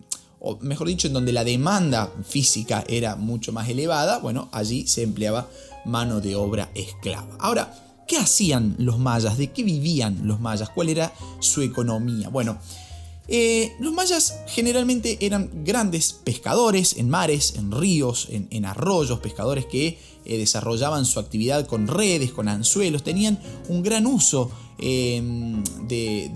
o 0.45 0.59
mejor 0.61 0.87
dicho, 0.87 1.07
en 1.07 1.13
donde 1.13 1.33
la 1.33 1.43
demanda 1.43 2.13
física 2.23 2.83
era 2.87 3.15
mucho 3.15 3.51
más 3.51 3.67
elevada, 3.67 4.19
bueno, 4.19 4.47
allí 4.51 4.85
se 4.85 5.01
empleaba 5.01 5.49
mano 5.85 6.21
de 6.21 6.35
obra 6.35 6.69
esclava. 6.75 7.35
Ahora, 7.39 7.73
¿qué 8.07 8.17
hacían 8.17 8.75
los 8.77 8.99
mayas? 8.99 9.37
¿De 9.37 9.51
qué 9.51 9.63
vivían 9.63 10.19
los 10.27 10.39
mayas? 10.39 10.69
¿Cuál 10.69 10.89
era 10.89 11.11
su 11.39 11.61
economía? 11.63 12.29
Bueno, 12.29 12.59
Eh, 13.27 13.73
los 13.79 13.91
mayas 13.91 14.41
generalmente 14.47 15.17
eran 15.19 15.49
grandes 15.63 16.13
pescadores 16.13 16.97
en 16.97 17.09
mares, 17.09 17.55
en 17.57 17.71
ríos, 17.71 18.27
en, 18.29 18.65
arroyos, 18.65 19.19
pescadores 19.19 19.65
que 19.65 19.97
eh, 20.25 20.37
desarrollaban 20.37 21.05
su 21.05 21.19
actividad 21.19 21.65
con 21.65 21.87
redes, 21.87 22.31
con 22.31 22.47
anzuelos, 22.47 23.01
tenían 23.01 23.39
un 23.67 23.81
gran 23.81 24.05
uso 24.05 24.51
em, 24.77 25.63
de, 25.87 26.29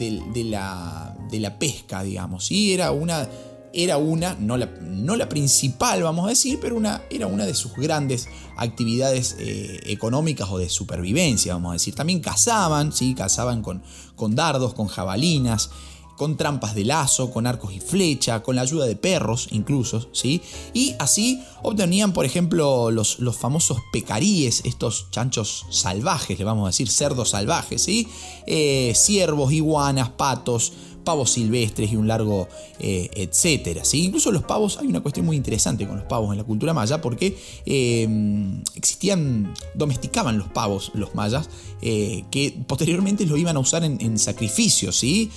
la, 0.46 1.16
de, 1.30 1.40
la, 1.40 1.60
pesca, 1.60 2.02
digamos, 2.02 2.52
y 2.52 2.74
era 2.74 2.92
una, 2.92 3.30
era 3.74 3.98
una 3.98 4.36
no, 4.40 4.58
la, 4.58 4.68
no 4.82 5.16
la, 5.16 5.30
principal, 5.30 6.04
vamos 6.04 6.26
a 6.26 6.30
decir, 6.30 6.60
pero 6.62 6.76
una, 6.76 7.04
era 7.10 7.28
una 7.28 7.46
de 7.46 7.54
sus 7.54 7.74
grandes 7.74 8.28
actividades 8.58 9.36
eh, 9.40 9.80
económicas 9.86 10.50
o 10.50 10.58
de 10.58 10.70
supervivencia, 10.70 11.54
vamos 11.54 11.72
a 11.72 11.74
decir. 11.74 11.96
También 11.96 12.20
cazaban, 12.20 12.92
¿sí? 12.94 13.14
cazaban 13.16 13.62
con, 13.62 13.82
con 14.16 14.36
dardos, 14.36 14.74
con 14.74 14.88
jabalinas 14.88 15.70
con 16.20 16.36
trampas 16.36 16.76
de 16.76 16.84
lazo, 16.84 17.32
con 17.32 17.48
arcos 17.48 17.72
y 17.72 17.80
flecha, 17.80 18.44
con 18.44 18.58
la 18.58 18.64
ayuda 18.64 18.86
de 18.86 18.98
perros 18.98 19.48
incluso, 19.52 20.10
¿sí? 20.12 20.42
Y 20.74 20.94
así 21.00 21.42
obtenían, 21.64 22.12
por 22.12 22.26
ejemplo, 22.26 22.92
los, 22.92 23.20
los 23.20 23.38
famosos 23.38 23.78
pecaríes, 23.94 24.64
estos 24.66 25.10
chanchos 25.12 25.66
salvajes, 25.72 26.38
le 26.38 26.44
vamos 26.44 26.66
a 26.66 26.72
decir, 26.72 26.90
cerdos 26.90 27.30
salvajes, 27.30 27.82
¿sí? 27.82 28.06
Eh, 28.48 28.92
ciervos, 28.98 29.54
iguanas, 29.54 30.10
patos, 30.10 30.74
pavos 31.10 31.32
silvestres 31.32 31.92
y 31.92 31.96
un 31.96 32.08
largo 32.08 32.48
eh, 32.78 33.10
etcétera. 33.16 33.84
¿sí? 33.84 34.06
Incluso 34.06 34.32
los 34.32 34.44
pavos, 34.44 34.78
hay 34.78 34.86
una 34.86 35.02
cuestión 35.02 35.26
muy 35.26 35.36
interesante 35.36 35.88
con 35.88 35.98
los 35.98 36.06
pavos 36.06 36.32
en 36.32 36.38
la 36.38 36.44
cultura 36.44 36.72
maya 36.72 37.02
porque 37.02 37.36
em, 37.66 38.62
existían, 38.76 39.52
domesticaban 39.74 40.38
los 40.38 40.50
pavos 40.50 40.92
los 40.94 41.16
mayas 41.16 41.50
eh, 41.82 42.26
que 42.30 42.56
posteriormente 42.68 43.26
lo 43.26 43.38
iban 43.38 43.56
a 43.56 43.60
usar 43.60 43.84
en, 43.84 44.20
sacrificios, 44.20 45.00
¿sí? 45.00 45.32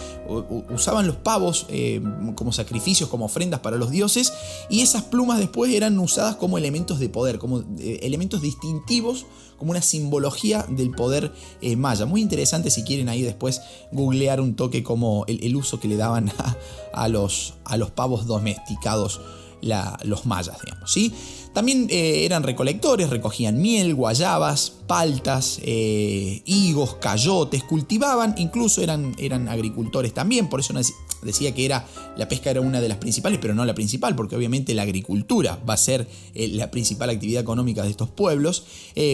usaban 0.68 1.06
los 1.06 1.16
pavos 1.16 1.64
em, 1.70 2.34
como 2.34 2.52
sacrificios, 2.52 3.08
como 3.08 3.24
ofrendas 3.24 3.60
para 3.60 3.78
los 3.78 3.90
dioses 3.90 4.30
y 4.68 4.82
esas 4.82 5.04
plumas 5.04 5.38
después 5.38 5.72
eran 5.72 5.98
usadas 5.98 6.36
como 6.36 6.58
elementos 6.58 6.98
de 6.98 7.08
poder, 7.08 7.38
como 7.38 7.60
eh, 7.78 8.00
elementos 8.02 8.42
distintivos 8.42 9.24
como 9.62 9.70
una 9.70 9.80
simbología 9.80 10.66
del 10.68 10.90
poder 10.90 11.32
maya. 11.76 12.04
Muy 12.04 12.20
interesante 12.20 12.68
si 12.68 12.82
quieren 12.82 13.08
ahí 13.08 13.22
después 13.22 13.60
googlear 13.92 14.40
un 14.40 14.56
toque 14.56 14.82
como 14.82 15.24
el, 15.28 15.54
uso 15.54 15.78
que 15.78 15.86
le 15.86 15.96
daban 15.96 16.32
a, 16.92 17.06
los, 17.06 17.54
a 17.64 17.76
los, 17.76 17.92
pavos 17.92 18.26
domesticados 18.26 19.20
los 20.02 20.26
mayas, 20.26 20.56
digamos, 20.64 20.90
¿sí? 20.90 21.14
También 21.52 21.86
eh, 21.90 22.24
eran 22.24 22.42
recolectores, 22.42 23.08
recogían 23.08 23.62
miel, 23.62 23.94
guayabas, 23.94 24.72
paltas, 24.88 25.60
eh, 25.62 26.42
higos, 26.44 26.96
cayotes, 26.96 27.62
cultivaban, 27.62 28.34
incluso 28.38 28.82
eran, 28.82 29.14
eran 29.18 29.48
agricultores 29.48 30.12
también, 30.12 30.48
por 30.48 30.58
eso 30.58 30.72
decía 31.22 31.54
que 31.54 31.64
era, 31.64 31.86
la 32.16 32.28
pesca 32.28 32.50
era 32.50 32.60
una 32.60 32.80
de 32.80 32.88
las 32.88 32.98
principales, 32.98 33.38
pero 33.40 33.54
no 33.54 33.64
la 33.64 33.74
principal, 33.74 34.14
porque 34.14 34.36
obviamente 34.36 34.74
la 34.74 34.82
agricultura 34.82 35.58
va 35.68 35.74
a 35.74 35.78
ser 35.78 36.06
eh, 36.34 36.48
la 36.48 36.70
principal 36.70 37.10
actividad 37.10 37.42
económica 37.42 37.82
de 37.82 37.90
estos 37.90 38.08
pueblos. 38.10 38.64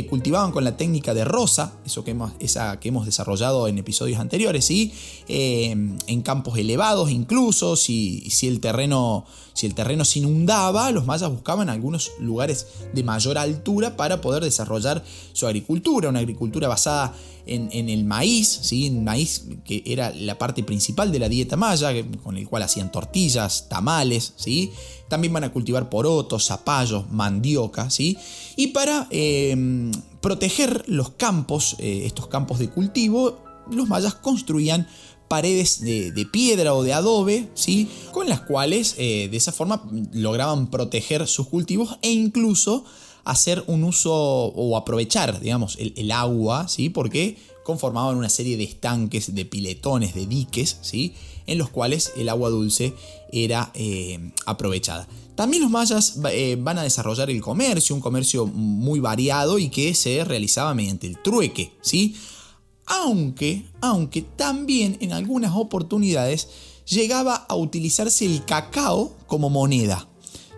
cultivaban 0.09 0.53
con 0.53 0.65
la 0.65 0.77
técnica 0.77 1.15
de 1.15 1.25
rosa, 1.25 1.75
eso 1.85 2.05
que 2.05 2.13
hemos, 2.13 2.33
esa 2.41 2.81
que 2.81 2.89
hemos 2.89 3.07
desarrollado 3.07 3.69
en 3.69 3.79
episodios 3.79 4.21
anteriores, 4.21 4.65
¿sí? 4.65 4.93
en 5.29 6.23
campos 6.23 6.59
elevados 6.59 7.11
incluso, 7.11 7.77
si, 7.77 8.29
si, 8.31 8.49
el 8.49 8.61
terreno, 8.61 9.25
si 9.53 9.67
el 9.67 9.75
terreno 9.75 10.05
se 10.05 10.21
inundaba, 10.21 10.91
los 10.91 11.07
mayas 11.07 11.31
buscaban 11.31 11.69
algunos 11.69 12.13
lugares 12.19 12.67
de 12.93 13.03
mayor 13.03 13.39
altura 13.39 13.97
para 13.97 14.21
poder 14.21 14.43
desarrollar 14.43 15.05
su 15.33 15.47
agricultura, 15.47 16.09
una 16.09 16.21
agricultura 16.21 16.69
basada 16.69 17.15
en, 17.47 17.89
el 17.89 18.05
maíz, 18.05 18.47
¿sí? 18.63 18.87
en 18.87 19.05
maíz 19.05 19.47
que 19.65 19.83
era 19.87 20.11
la 20.11 20.37
parte 20.37 20.63
principal 20.63 21.11
de 21.11 21.19
la 21.19 21.29
dieta 21.29 21.57
maya, 21.57 21.91
con 22.23 22.37
el 22.37 22.49
cual 22.49 22.63
hacían 22.63 22.93
tortillas, 22.93 23.69
tamales, 23.69 24.35
¿sí? 24.37 24.73
también 25.09 25.33
van 25.33 25.45
a 25.45 25.53
cultivar 25.53 25.89
porotos, 25.89 26.47
zapallos, 26.47 27.11
mandioca, 27.11 27.91
¿sí? 27.91 28.19
y 28.57 28.69
para 28.69 29.07
em, 29.11 29.91
proteger 30.21 30.85
los 30.87 31.11
campos, 31.11 31.77
eh, 31.79 32.03
estos 32.05 32.27
campos 32.27 32.59
de 32.59 32.69
cultivo, 32.69 33.39
los 33.71 33.89
mayas 33.89 34.15
construían 34.15 34.87
paredes 35.29 35.81
de, 35.81 36.29
piedra 36.33 36.75
o 36.75 36.83
de 36.83 36.95
adobe, 36.95 37.49
¿sí? 37.55 37.89
con 38.13 38.29
las 38.29 38.41
cuales 38.41 38.95
eh, 38.99 39.29
de 39.31 39.37
esa 39.37 39.53
forma 39.53 39.83
lograban 40.13 40.71
proteger 40.71 41.27
sus 41.27 41.49
cultivos 41.49 41.99
e 42.03 42.11
incluso 42.11 42.85
hacer 43.25 43.63
un 43.67 43.85
uso 43.85 44.15
o 44.15 44.77
aprovechar, 44.77 45.39
digamos, 45.39 45.77
el, 45.79 46.11
agua, 46.11 46.67
¿sí? 46.67 46.89
porque 46.89 47.37
conformaban 47.63 48.17
una 48.17 48.31
serie 48.31 48.57
de 48.57 48.65
estanques, 48.65 49.35
de 49.35 49.45
piletones, 49.45 50.15
de 50.15 50.27
diques, 50.27 50.79
¿sí? 50.81 51.13
En 51.49 51.59
los 51.59 51.71
cuales 51.71 52.13
el 52.17 52.29
agua 52.29 52.51
dulce 52.51 52.95
era 53.33 53.73
eh, 53.75 54.33
aprovechada. 54.47 55.09
También 55.35 55.63
los 55.63 55.71
mayas 55.71 56.19
eh, 56.31 56.57
van 56.61 56.79
a 56.79 56.83
desarrollar 56.83 57.31
el 57.31 57.41
comercio, 57.41 57.95
un 57.95 58.01
comercio 58.01 58.47
muy 58.47 59.01
variado 59.01 59.59
y 59.59 59.69
que 59.69 59.95
se 59.95 60.25
realizaba 60.25 60.75
mediante 60.75 61.07
el 61.07 61.21
trueque, 61.23 61.73
¿sí? 61.81 62.17
aunque, 62.89 63.65
aunque 63.81 64.23
también 64.23 64.97
en 65.01 65.13
algunas 65.13 65.55
oportunidades 65.55 66.49
llegaba 66.87 67.35
a 67.35 67.55
utilizarse 67.55 68.25
el 68.25 68.45
cacao 68.45 69.15
como 69.27 69.51
moneda. 69.51 70.09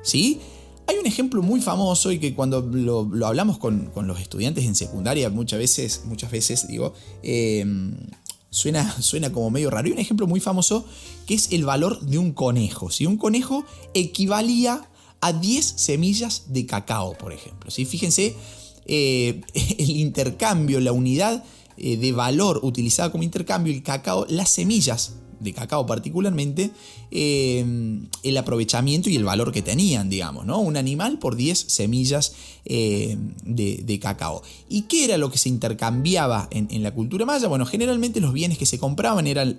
¿sí? 0.03 0.41
Hay 0.87 0.97
un 0.97 1.07
ejemplo 1.07 1.43
muy 1.43 1.61
famoso 1.61 2.11
y 2.11 2.19
que 2.19 2.35
cuando 2.35 2.61
lo, 2.61 3.09
hablamos 3.27 3.59
con, 3.59 3.93
los 3.95 4.21
estudiantes 4.21 4.65
en 4.65 4.75
secundaria 4.75 5.29
muchas 5.31 5.59
veces, 5.59 6.03
muchas 6.07 6.31
veces 6.31 6.67
digo, 6.69 6.95
em, 7.23 7.97
suena, 8.51 9.01
suena 9.01 9.33
como 9.33 9.51
medio 9.51 9.71
raro. 9.71 9.87
Hay 9.87 9.93
un 9.93 9.99
ejemplo 9.99 10.27
muy 10.27 10.41
famoso 10.41 10.85
que 11.27 11.35
es 11.35 11.53
el 11.53 11.65
valor 11.65 12.01
de 12.01 12.19
un 12.19 12.33
conejo. 12.33 12.91
Si 12.91 13.07
Un 13.07 13.17
conejo 13.17 13.65
equivalía 13.95 14.89
a 15.21 15.33
10 15.33 15.65
semillas 15.65 16.45
de 16.49 16.67
cacao, 16.67 17.17
por 17.17 17.33
ejemplo. 17.33 17.71
¿sí? 17.71 17.85
Fíjense 17.85 18.37
eh, 18.87 19.41
el 19.55 19.91
intercambio, 19.91 20.81
la 20.81 20.93
unidad 20.93 21.45
eh, 21.77 21.97
de 21.97 22.13
valor 22.13 22.61
utilizada 22.63 23.11
como 23.11 23.25
intercambio, 23.25 23.73
el 23.73 23.83
cacao, 23.83 24.27
las 24.29 24.51
semillas 24.51 25.15
de 25.41 25.53
cacao 25.53 25.87
particularmente, 25.87 26.71
eh, 27.11 27.65
el 28.23 28.37
aprovechamiento 28.37 29.11
y 29.11 29.17
el 29.17 29.25
valor 29.25 29.53
que 29.53 29.63
tenían, 29.63 30.09
digamos, 30.09 30.47
¿no? 30.47 30.59
Un 30.61 30.77
animal 30.77 31.19
por 31.19 31.37
10 31.37 31.59
semillas 31.59 32.35
eh, 32.65 33.17
de, 33.45 33.99
cacao. 33.99 34.43
¿Y 34.69 34.83
qué 34.83 35.05
era 35.05 35.19
lo 35.19 35.31
que 35.31 35.39
se 35.39 35.49
intercambiaba 35.49 36.49
en, 36.51 36.83
la 36.83 36.93
cultura 36.93 37.25
maya? 37.27 37.49
Bueno, 37.49 37.67
generalmente 37.67 38.21
los 38.21 38.33
bienes 38.33 38.59
que 38.59 38.67
se 38.67 38.79
compraban 38.79 39.27
eran 39.27 39.59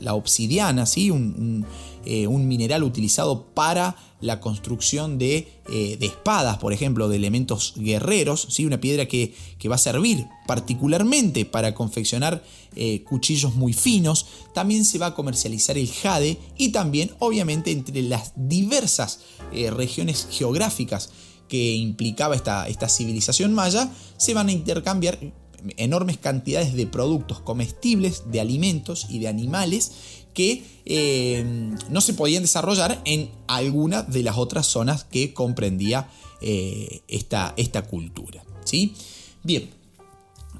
la, 0.00 0.14
obsidiana, 0.14 0.86
¿sí? 0.86 1.10
un 1.10 1.66
eh, 2.08 2.28
un 2.28 2.46
mineral 2.46 2.84
utilizado 2.84 3.46
para 3.46 3.96
la 4.20 4.38
construcción 4.38 5.18
de, 5.18 5.48
eh, 5.68 5.98
espadas, 6.00 6.58
por 6.58 6.72
ejemplo, 6.72 7.08
de 7.08 7.16
elementos 7.16 7.74
guerreros, 7.76 8.46
¿sí? 8.48 8.64
una 8.64 8.80
piedra 8.80 9.06
que, 9.06 9.34
va 9.68 9.74
a 9.74 9.78
servir 9.78 10.24
particularmente 10.46 11.44
para 11.44 11.74
confeccionar 11.74 12.44
eh, 12.76 13.02
cuchillos 13.02 13.56
muy 13.56 13.72
finos. 13.72 14.26
También 14.54 14.84
se 14.84 14.98
va 14.98 15.06
a 15.06 15.14
comercializar 15.14 15.76
el 15.76 15.90
jade 15.90 16.38
y 16.56 16.68
también, 16.68 17.10
obviamente, 17.18 17.72
entre 17.72 18.00
las 18.02 18.32
diversas 18.36 19.18
regiones 19.52 20.28
geográficas 20.30 21.10
que 21.48 21.74
implicaba 21.74 22.36
esta, 22.36 22.68
esta 22.68 22.88
civilización 22.88 23.52
maya, 23.52 23.92
se 24.16 24.34
van 24.34 24.48
a 24.48 24.52
intercambiar 24.52 25.18
enormes 25.76 26.18
cantidades 26.18 26.74
de 26.74 26.86
productos 26.86 27.40
comestibles, 27.40 28.30
de 28.30 28.40
alimentos 28.40 29.06
y 29.10 29.18
de 29.18 29.26
animales 29.26 29.90
que 30.36 30.62
eh, 30.84 31.42
no 31.88 32.00
se 32.02 32.12
podían 32.12 32.42
desarrollar 32.42 33.00
en 33.06 33.30
alguna 33.48 34.02
de 34.02 34.22
las 34.22 34.36
otras 34.36 34.66
zonas 34.66 35.04
que 35.04 35.32
comprendía 35.32 36.10
eh, 36.42 37.00
esta, 37.08 37.54
esta, 37.56 37.82
cultura. 37.82 38.44
¿sí? 38.62 38.94
Bien, 39.42 39.70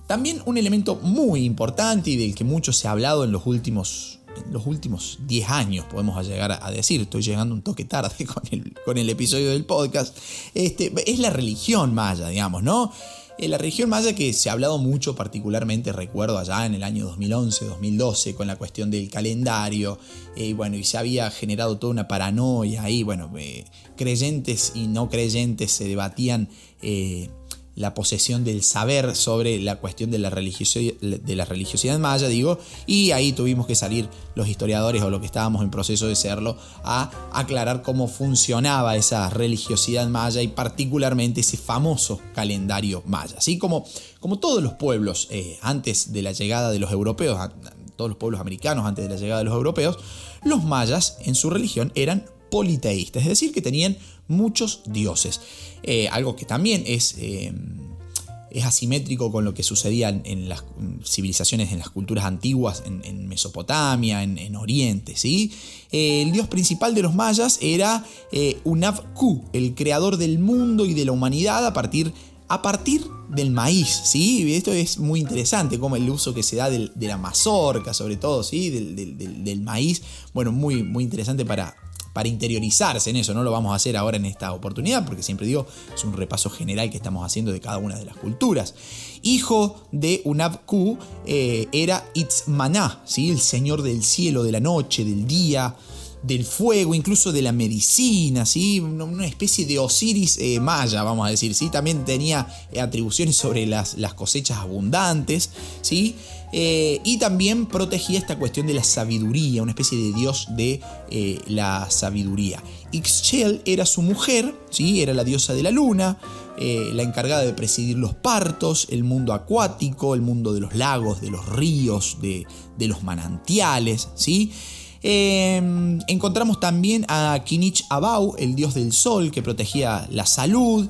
también 0.06 0.40
un 0.46 0.56
elemento 0.56 0.96
muy 0.96 1.44
importante 1.44 2.08
y 2.10 2.16
del 2.16 2.34
que 2.34 2.42
mucho 2.42 2.72
se 2.72 2.88
ha 2.88 2.92
hablado 2.92 3.22
en 3.22 3.32
los 3.32 3.46
últimos, 3.46 4.20
los 4.50 4.66
últimos 4.66 5.18
10 5.26 5.50
años, 5.50 5.84
podemos 5.84 6.26
llegar 6.26 6.58
a 6.62 6.70
decir, 6.70 7.02
estoy 7.02 7.20
llegando 7.20 7.54
un 7.54 7.60
toque 7.60 7.84
tarde 7.84 8.24
con 8.34 8.44
el, 8.50 8.72
con 8.82 8.96
el 8.96 9.10
episodio 9.10 9.50
del 9.50 9.66
podcast, 9.66 10.16
este, 10.54 10.90
es 11.06 11.18
la 11.18 11.28
religión 11.28 11.94
maya, 11.94 12.28
digamos, 12.28 12.62
¿no? 12.62 12.90
En 13.38 13.50
la 13.50 13.58
región 13.58 13.90
maya 13.90 14.14
que 14.14 14.32
se 14.32 14.48
ha 14.48 14.52
hablado 14.52 14.78
mucho, 14.78 15.14
particularmente 15.14 15.92
recuerdo 15.92 16.38
allá 16.38 16.64
en 16.64 16.74
el 16.74 16.82
año 16.82 17.14
2011-2012 17.14 18.34
con 18.34 18.46
la 18.46 18.56
cuestión 18.56 18.90
del 18.90 19.10
calendario, 19.10 19.98
eh, 20.36 20.54
bueno, 20.54 20.76
y 20.76 20.84
se 20.84 20.96
había 20.96 21.30
generado 21.30 21.78
toda 21.78 21.90
una 21.90 22.08
paranoia 22.08 22.82
ahí, 22.82 23.02
bueno, 23.02 23.30
eh, 23.36 23.66
creyentes 23.94 24.72
y 24.74 24.86
no 24.86 25.10
creyentes 25.10 25.70
se 25.70 25.86
debatían 25.86 26.48
eh, 26.80 27.28
la 27.76 27.92
posesión 27.92 28.42
del 28.42 28.62
saber 28.62 29.14
sobre 29.14 29.60
la 29.60 29.76
cuestión 29.76 30.10
de 30.10 30.18
la, 30.18 30.30
religiosidad, 30.30 31.98
maya, 31.98 32.26
digo, 32.26 32.58
y 32.86 33.10
ahí 33.10 33.32
tuvimos 33.32 33.66
que 33.66 33.74
salir 33.74 34.08
los 34.34 34.48
historiadores 34.48 35.02
o 35.02 35.10
lo 35.10 35.20
que 35.20 35.26
estábamos 35.26 35.62
en 35.62 35.70
proceso 35.70 36.06
de 36.06 36.16
serlo 36.16 36.56
a 36.82 37.10
aclarar 37.32 37.82
cómo 37.82 38.08
funcionaba 38.08 38.96
esa 38.96 39.28
religiosidad 39.28 40.08
maya 40.08 40.40
y 40.40 40.48
particularmente 40.48 41.42
ese 41.42 41.58
famoso 41.58 42.18
calendario 42.34 43.02
maya. 43.06 43.36
Así 43.36 43.58
como, 43.58 43.84
como 44.20 44.38
todos 44.38 44.62
los 44.62 44.72
pueblos 44.72 45.28
eh, 45.30 45.58
antes 45.60 46.14
de 46.14 46.22
la 46.22 46.32
llegada 46.32 46.70
de 46.70 46.78
los 46.78 46.90
europeos, 46.90 47.38
todos 47.96 48.08
los 48.08 48.18
pueblos 48.18 48.40
americanos 48.40 48.86
antes 48.86 49.06
de 49.06 49.14
la 49.14 49.20
llegada 49.20 49.38
de 49.40 49.44
los 49.44 49.54
europeos, 49.54 49.98
los 50.44 50.64
mayas 50.64 51.18
en 51.20 51.34
su 51.34 51.50
religión 51.50 51.92
eran 51.94 52.24
politeístas, 52.50 53.22
es 53.22 53.28
decir, 53.28 53.52
que 53.52 53.62
tenían 53.62 53.96
muchos 54.28 54.82
dioses. 54.86 55.40
Eh, 55.82 56.08
algo 56.08 56.36
que 56.36 56.44
también 56.44 56.82
es, 56.86 57.16
eh, 57.18 57.52
es, 58.50 58.64
asimétrico 58.64 59.30
con 59.30 59.44
lo 59.44 59.54
que 59.54 59.62
sucedía 59.62 60.08
en, 60.08 60.48
las 60.48 60.64
civilizaciones, 61.04 61.72
en 61.72 61.78
las 61.78 61.90
culturas 61.90 62.24
antiguas, 62.24 62.82
en, 62.86 63.28
Mesopotamia, 63.28 64.22
en, 64.22 64.56
Oriente. 64.56 65.16
¿sí? 65.16 65.52
Eh, 65.92 66.22
el 66.22 66.32
dios 66.32 66.48
principal 66.48 66.94
de 66.94 67.02
los 67.02 67.14
mayas 67.14 67.58
era 67.60 68.04
Unab-Ku, 68.64 69.44
el 69.52 69.74
creador 69.74 70.16
del 70.16 70.38
mundo 70.38 70.86
y 70.86 70.94
de 70.94 71.04
la 71.04 71.12
humanidad 71.12 71.66
a 71.66 71.72
partir 71.72 72.12
a 72.48 72.62
partir 72.62 73.04
del 73.28 73.50
maíz, 73.50 74.02
¿sí? 74.04 74.54
Esto 74.54 74.72
es 74.72 74.98
muy 74.98 75.20
interesante, 75.20 75.78
como 75.78 75.96
el 75.96 76.08
uso 76.08 76.32
que 76.32 76.42
se 76.42 76.56
da 76.56 76.70
de 76.70 76.90
la 76.94 77.16
mazorca, 77.16 77.92
sobre 77.92 78.16
todo, 78.16 78.42
¿sí? 78.42 78.70
Del, 78.70 79.60
maíz. 79.62 80.02
Bueno, 80.32 80.52
muy, 80.52 80.82
muy 80.82 81.02
interesante 81.02 81.44
para, 81.44 81.76
para 82.16 82.30
interiorizarse 82.30 83.10
en 83.10 83.16
eso. 83.16 83.34
No 83.34 83.42
lo 83.42 83.50
vamos 83.50 83.72
a 83.72 83.74
hacer 83.74 83.94
ahora 83.94 84.16
en 84.16 84.24
esta 84.24 84.54
oportunidad, 84.54 85.04
porque 85.04 85.22
siempre 85.22 85.46
digo, 85.46 85.66
es 85.94 86.02
un 86.02 86.14
repaso 86.14 86.48
general 86.48 86.88
que 86.88 86.96
estamos 86.96 87.26
haciendo 87.26 87.52
de 87.52 87.60
cada 87.60 87.76
una 87.76 87.94
de 87.94 88.06
las 88.06 88.16
culturas. 88.16 88.74
Hijo 89.20 89.82
de 89.92 90.22
Unabku 90.24 90.96
eh, 91.26 91.68
era 91.72 92.08
Itzmaná, 92.14 93.02
¿sí? 93.04 93.28
el 93.28 93.38
señor 93.38 93.82
del 93.82 94.02
cielo, 94.02 94.44
de 94.44 94.52
la 94.52 94.60
noche, 94.60 95.04
del 95.04 95.26
día 95.26 95.76
del 96.22 96.46
fuego, 96.46 96.94
incluso 96.94 97.32
de 97.32 97.42
la 97.42 97.52
medicina, 97.52 98.46
¿sí? 98.46 98.80
una 98.80 99.26
especie 99.26 99.66
de 99.66 99.78
Osiris 99.78 100.38
eh, 100.38 100.58
maya, 100.58 101.02
vamos 101.02 101.26
a 101.26 101.30
decir. 101.30 101.54
¿sí? 101.54 101.68
También 101.68 102.06
tenía 102.06 102.48
atribuciones 102.80 103.36
sobre 103.36 103.66
las, 103.66 103.98
las 103.98 104.14
cosechas 104.14 104.56
abundantes. 104.56 105.50
¿sí? 105.82 106.16
Eh, 106.52 107.00
y 107.04 107.18
también 107.18 107.66
protegía 107.66 108.18
esta 108.18 108.38
cuestión 108.38 108.66
de 108.66 108.74
la 108.74 108.84
sabiduría, 108.84 109.62
una 109.62 109.72
especie 109.72 109.98
de 109.98 110.12
dios 110.12 110.48
de 110.50 110.80
la 111.48 111.90
sabiduría. 111.90 112.62
Ixchel 112.92 113.62
era 113.64 113.84
su 113.84 114.02
mujer, 114.02 114.54
¿sí? 114.70 115.02
era 115.02 115.12
la 115.12 115.24
diosa 115.24 115.54
de 115.54 115.62
la 115.62 115.70
luna, 115.70 116.18
la 116.58 117.02
encargada 117.02 117.44
de 117.44 117.52
presidir 117.52 117.98
los 117.98 118.14
partos, 118.14 118.86
el 118.90 119.04
mundo 119.04 119.34
acuático, 119.34 120.14
el 120.14 120.22
mundo 120.22 120.52
de 120.52 120.60
los 120.60 120.74
lagos, 120.74 121.20
de 121.20 121.30
los 121.30 121.46
ríos, 121.46 122.18
de, 122.22 122.46
de 122.78 122.88
los 122.88 123.02
manantiales. 123.02 124.08
¿sí? 124.14 124.52
Em, 125.08 126.00
encontramos 126.08 126.58
también 126.58 127.04
a 127.08 127.38
Kinich 127.44 127.84
Abau, 127.90 128.34
el 128.38 128.56
dios 128.56 128.74
del 128.74 128.92
sol, 128.92 129.30
que 129.30 129.40
protegía 129.40 130.08
la 130.10 130.26
salud, 130.26 130.88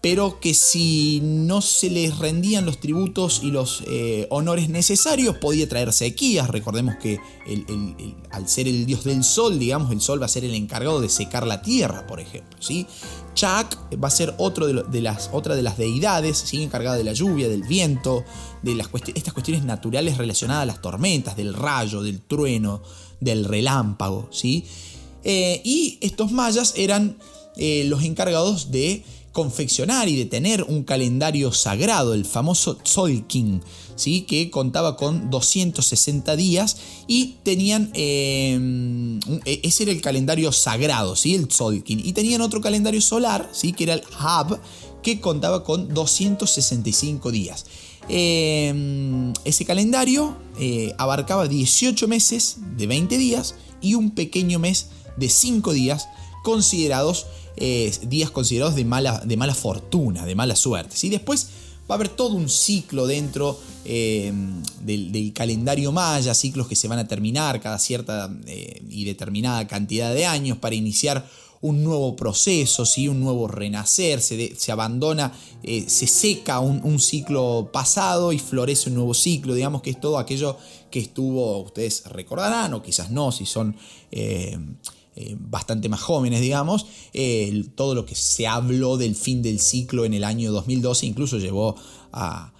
pero 0.00 0.38
que 0.38 0.54
si 0.54 1.20
no 1.22 1.60
se 1.60 1.90
les 1.90 2.18
rendían 2.18 2.64
los 2.64 2.78
tributos 2.78 3.40
y 3.42 3.50
los 3.50 3.82
eh, 3.88 4.28
honores 4.30 4.68
necesarios 4.68 5.36
podía 5.38 5.68
traer 5.68 5.92
sequías. 5.92 6.48
Recordemos 6.48 6.94
que 7.02 7.18
al 8.30 8.48
ser 8.48 8.68
el 8.68 8.86
dios 8.86 9.02
del 9.02 9.24
sol, 9.24 9.58
digamos, 9.58 9.90
el 9.90 10.00
sol 10.00 10.22
va 10.22 10.26
a 10.26 10.28
ser 10.28 10.44
el 10.44 10.54
encargado 10.54 11.00
de 11.00 11.08
secar 11.08 11.46
la 11.46 11.62
tierra, 11.62 12.06
por 12.06 12.20
ejemplo. 12.20 12.56
¿sí? 12.60 12.86
Chak 13.34 14.02
va 14.02 14.06
a 14.06 14.12
ser 14.12 14.34
otro 14.38 14.66
de, 14.66 15.00
las, 15.00 15.30
otra 15.32 15.56
de 15.56 15.62
las 15.62 15.76
deidades, 15.76 16.52
encargada 16.52 16.96
de 16.96 17.04
la 17.04 17.12
lluvia, 17.12 17.48
del 17.48 17.64
viento, 17.64 18.24
de 18.62 18.76
las 18.76 18.88
estas 19.14 19.32
cuestiones 19.32 19.64
naturales 19.64 20.16
relacionadas 20.16 20.62
a 20.62 20.66
las 20.66 20.80
tormentas, 20.80 21.36
del 21.36 21.54
rayo, 21.54 22.02
del 22.02 22.20
trueno, 22.20 22.82
del 23.18 23.44
relámpago. 23.44 24.28
¿sí? 24.30 24.64
Eh, 25.24 25.60
y 25.64 25.98
estos 26.02 26.30
mayas 26.30 26.74
eran 26.76 27.18
eh, 27.56 27.82
los 27.86 28.04
encargados 28.04 28.70
de 28.70 29.02
confeccionar 29.38 30.08
y 30.08 30.16
de 30.16 30.24
tener 30.24 30.64
un 30.64 30.82
calendario 30.82 31.52
sagrado, 31.52 32.12
el 32.12 32.24
famoso 32.24 32.74
Tzolkin, 32.74 33.62
¿sí? 33.94 34.22
que 34.22 34.50
contaba 34.50 34.96
con 34.96 35.30
260 35.30 36.34
días 36.34 36.76
y 37.06 37.36
tenían, 37.44 37.92
em, 37.94 39.20
e, 39.44 39.60
ese 39.62 39.84
era 39.84 39.92
el 39.92 40.00
calendario 40.00 40.50
sagrado, 40.50 41.14
¿sí? 41.14 41.36
el 41.36 41.46
Tzolkin, 41.46 42.04
y 42.04 42.14
tenían 42.14 42.40
otro 42.40 42.60
calendario 42.60 43.00
solar, 43.00 43.48
¿sí? 43.52 43.72
que 43.72 43.84
era 43.84 43.94
el 43.94 44.02
Hab, 44.18 44.60
que 45.04 45.20
contaba 45.20 45.62
con 45.62 45.94
265 45.94 47.30
días. 47.30 47.64
Em, 48.08 49.32
ese 49.44 49.64
calendario 49.64 50.36
eh, 50.58 50.96
abarcaba 50.98 51.46
18 51.46 52.08
meses 52.08 52.56
de 52.76 52.88
20 52.88 53.16
días 53.16 53.54
y 53.80 53.94
un 53.94 54.10
pequeño 54.10 54.58
mes 54.58 54.86
de 55.16 55.28
5 55.28 55.72
días 55.72 56.08
considerados 56.42 57.26
eh, 57.60 57.92
días 58.02 58.30
considerados 58.30 58.74
de 58.76 58.84
mala, 58.84 59.20
de 59.24 59.36
mala 59.36 59.54
fortuna, 59.54 60.24
de 60.24 60.34
mala 60.34 60.54
suerte. 60.54 60.96
¿sí? 60.96 61.08
Después 61.08 61.48
va 61.90 61.94
a 61.94 61.96
haber 61.96 62.08
todo 62.08 62.34
un 62.36 62.48
ciclo 62.48 63.06
dentro 63.06 63.58
eh, 63.84 64.32
del, 64.82 65.32
calendario 65.32 65.90
maya, 65.90 66.34
ciclos 66.34 66.68
que 66.68 66.76
se 66.76 66.86
van 66.86 66.98
a 66.98 67.08
terminar 67.08 67.60
cada 67.60 67.78
cierta 67.78 68.30
eh, 68.46 68.82
y 68.88 69.04
determinada 69.04 69.66
cantidad 69.66 70.14
de 70.14 70.26
años 70.26 70.58
para 70.58 70.74
iniciar 70.74 71.26
un 71.60 71.82
nuevo 71.82 72.14
proceso, 72.14 72.86
¿sí? 72.86 73.08
un 73.08 73.18
nuevo 73.18 73.48
renacer, 73.48 74.20
se, 74.20 74.54
se 74.54 74.70
abandona, 74.70 75.32
se 75.64 76.06
seca 76.06 76.60
un, 76.60 77.00
ciclo 77.00 77.70
pasado 77.72 78.32
y 78.32 78.38
florece 78.38 78.90
un 78.90 78.94
nuevo 78.94 79.12
ciclo, 79.12 79.54
digamos 79.54 79.82
que 79.82 79.90
es 79.90 80.00
todo 80.00 80.18
aquello 80.18 80.56
que 80.88 81.00
estuvo, 81.00 81.58
ustedes 81.62 82.04
recordarán 82.06 82.74
o 82.74 82.82
quizás 82.82 83.10
no, 83.10 83.32
si 83.32 83.44
son 83.44 83.74
eh, 85.20 85.34
bastante 85.36 85.88
más 85.88 86.00
jóvenes, 86.00 86.40
digamos, 86.40 86.86
eh, 87.12 87.64
todo 87.74 87.96
lo 87.96 88.06
que 88.06 88.14
se 88.14 88.46
habló 88.46 88.96
del 88.96 89.16
fin 89.16 89.42
del 89.42 89.58
ciclo 89.58 90.04
en 90.04 90.14
el 90.14 90.22
año 90.22 90.52
2012 90.52 91.06
incluso 91.06 91.38
llevó 91.38 91.74
a, 92.12 92.52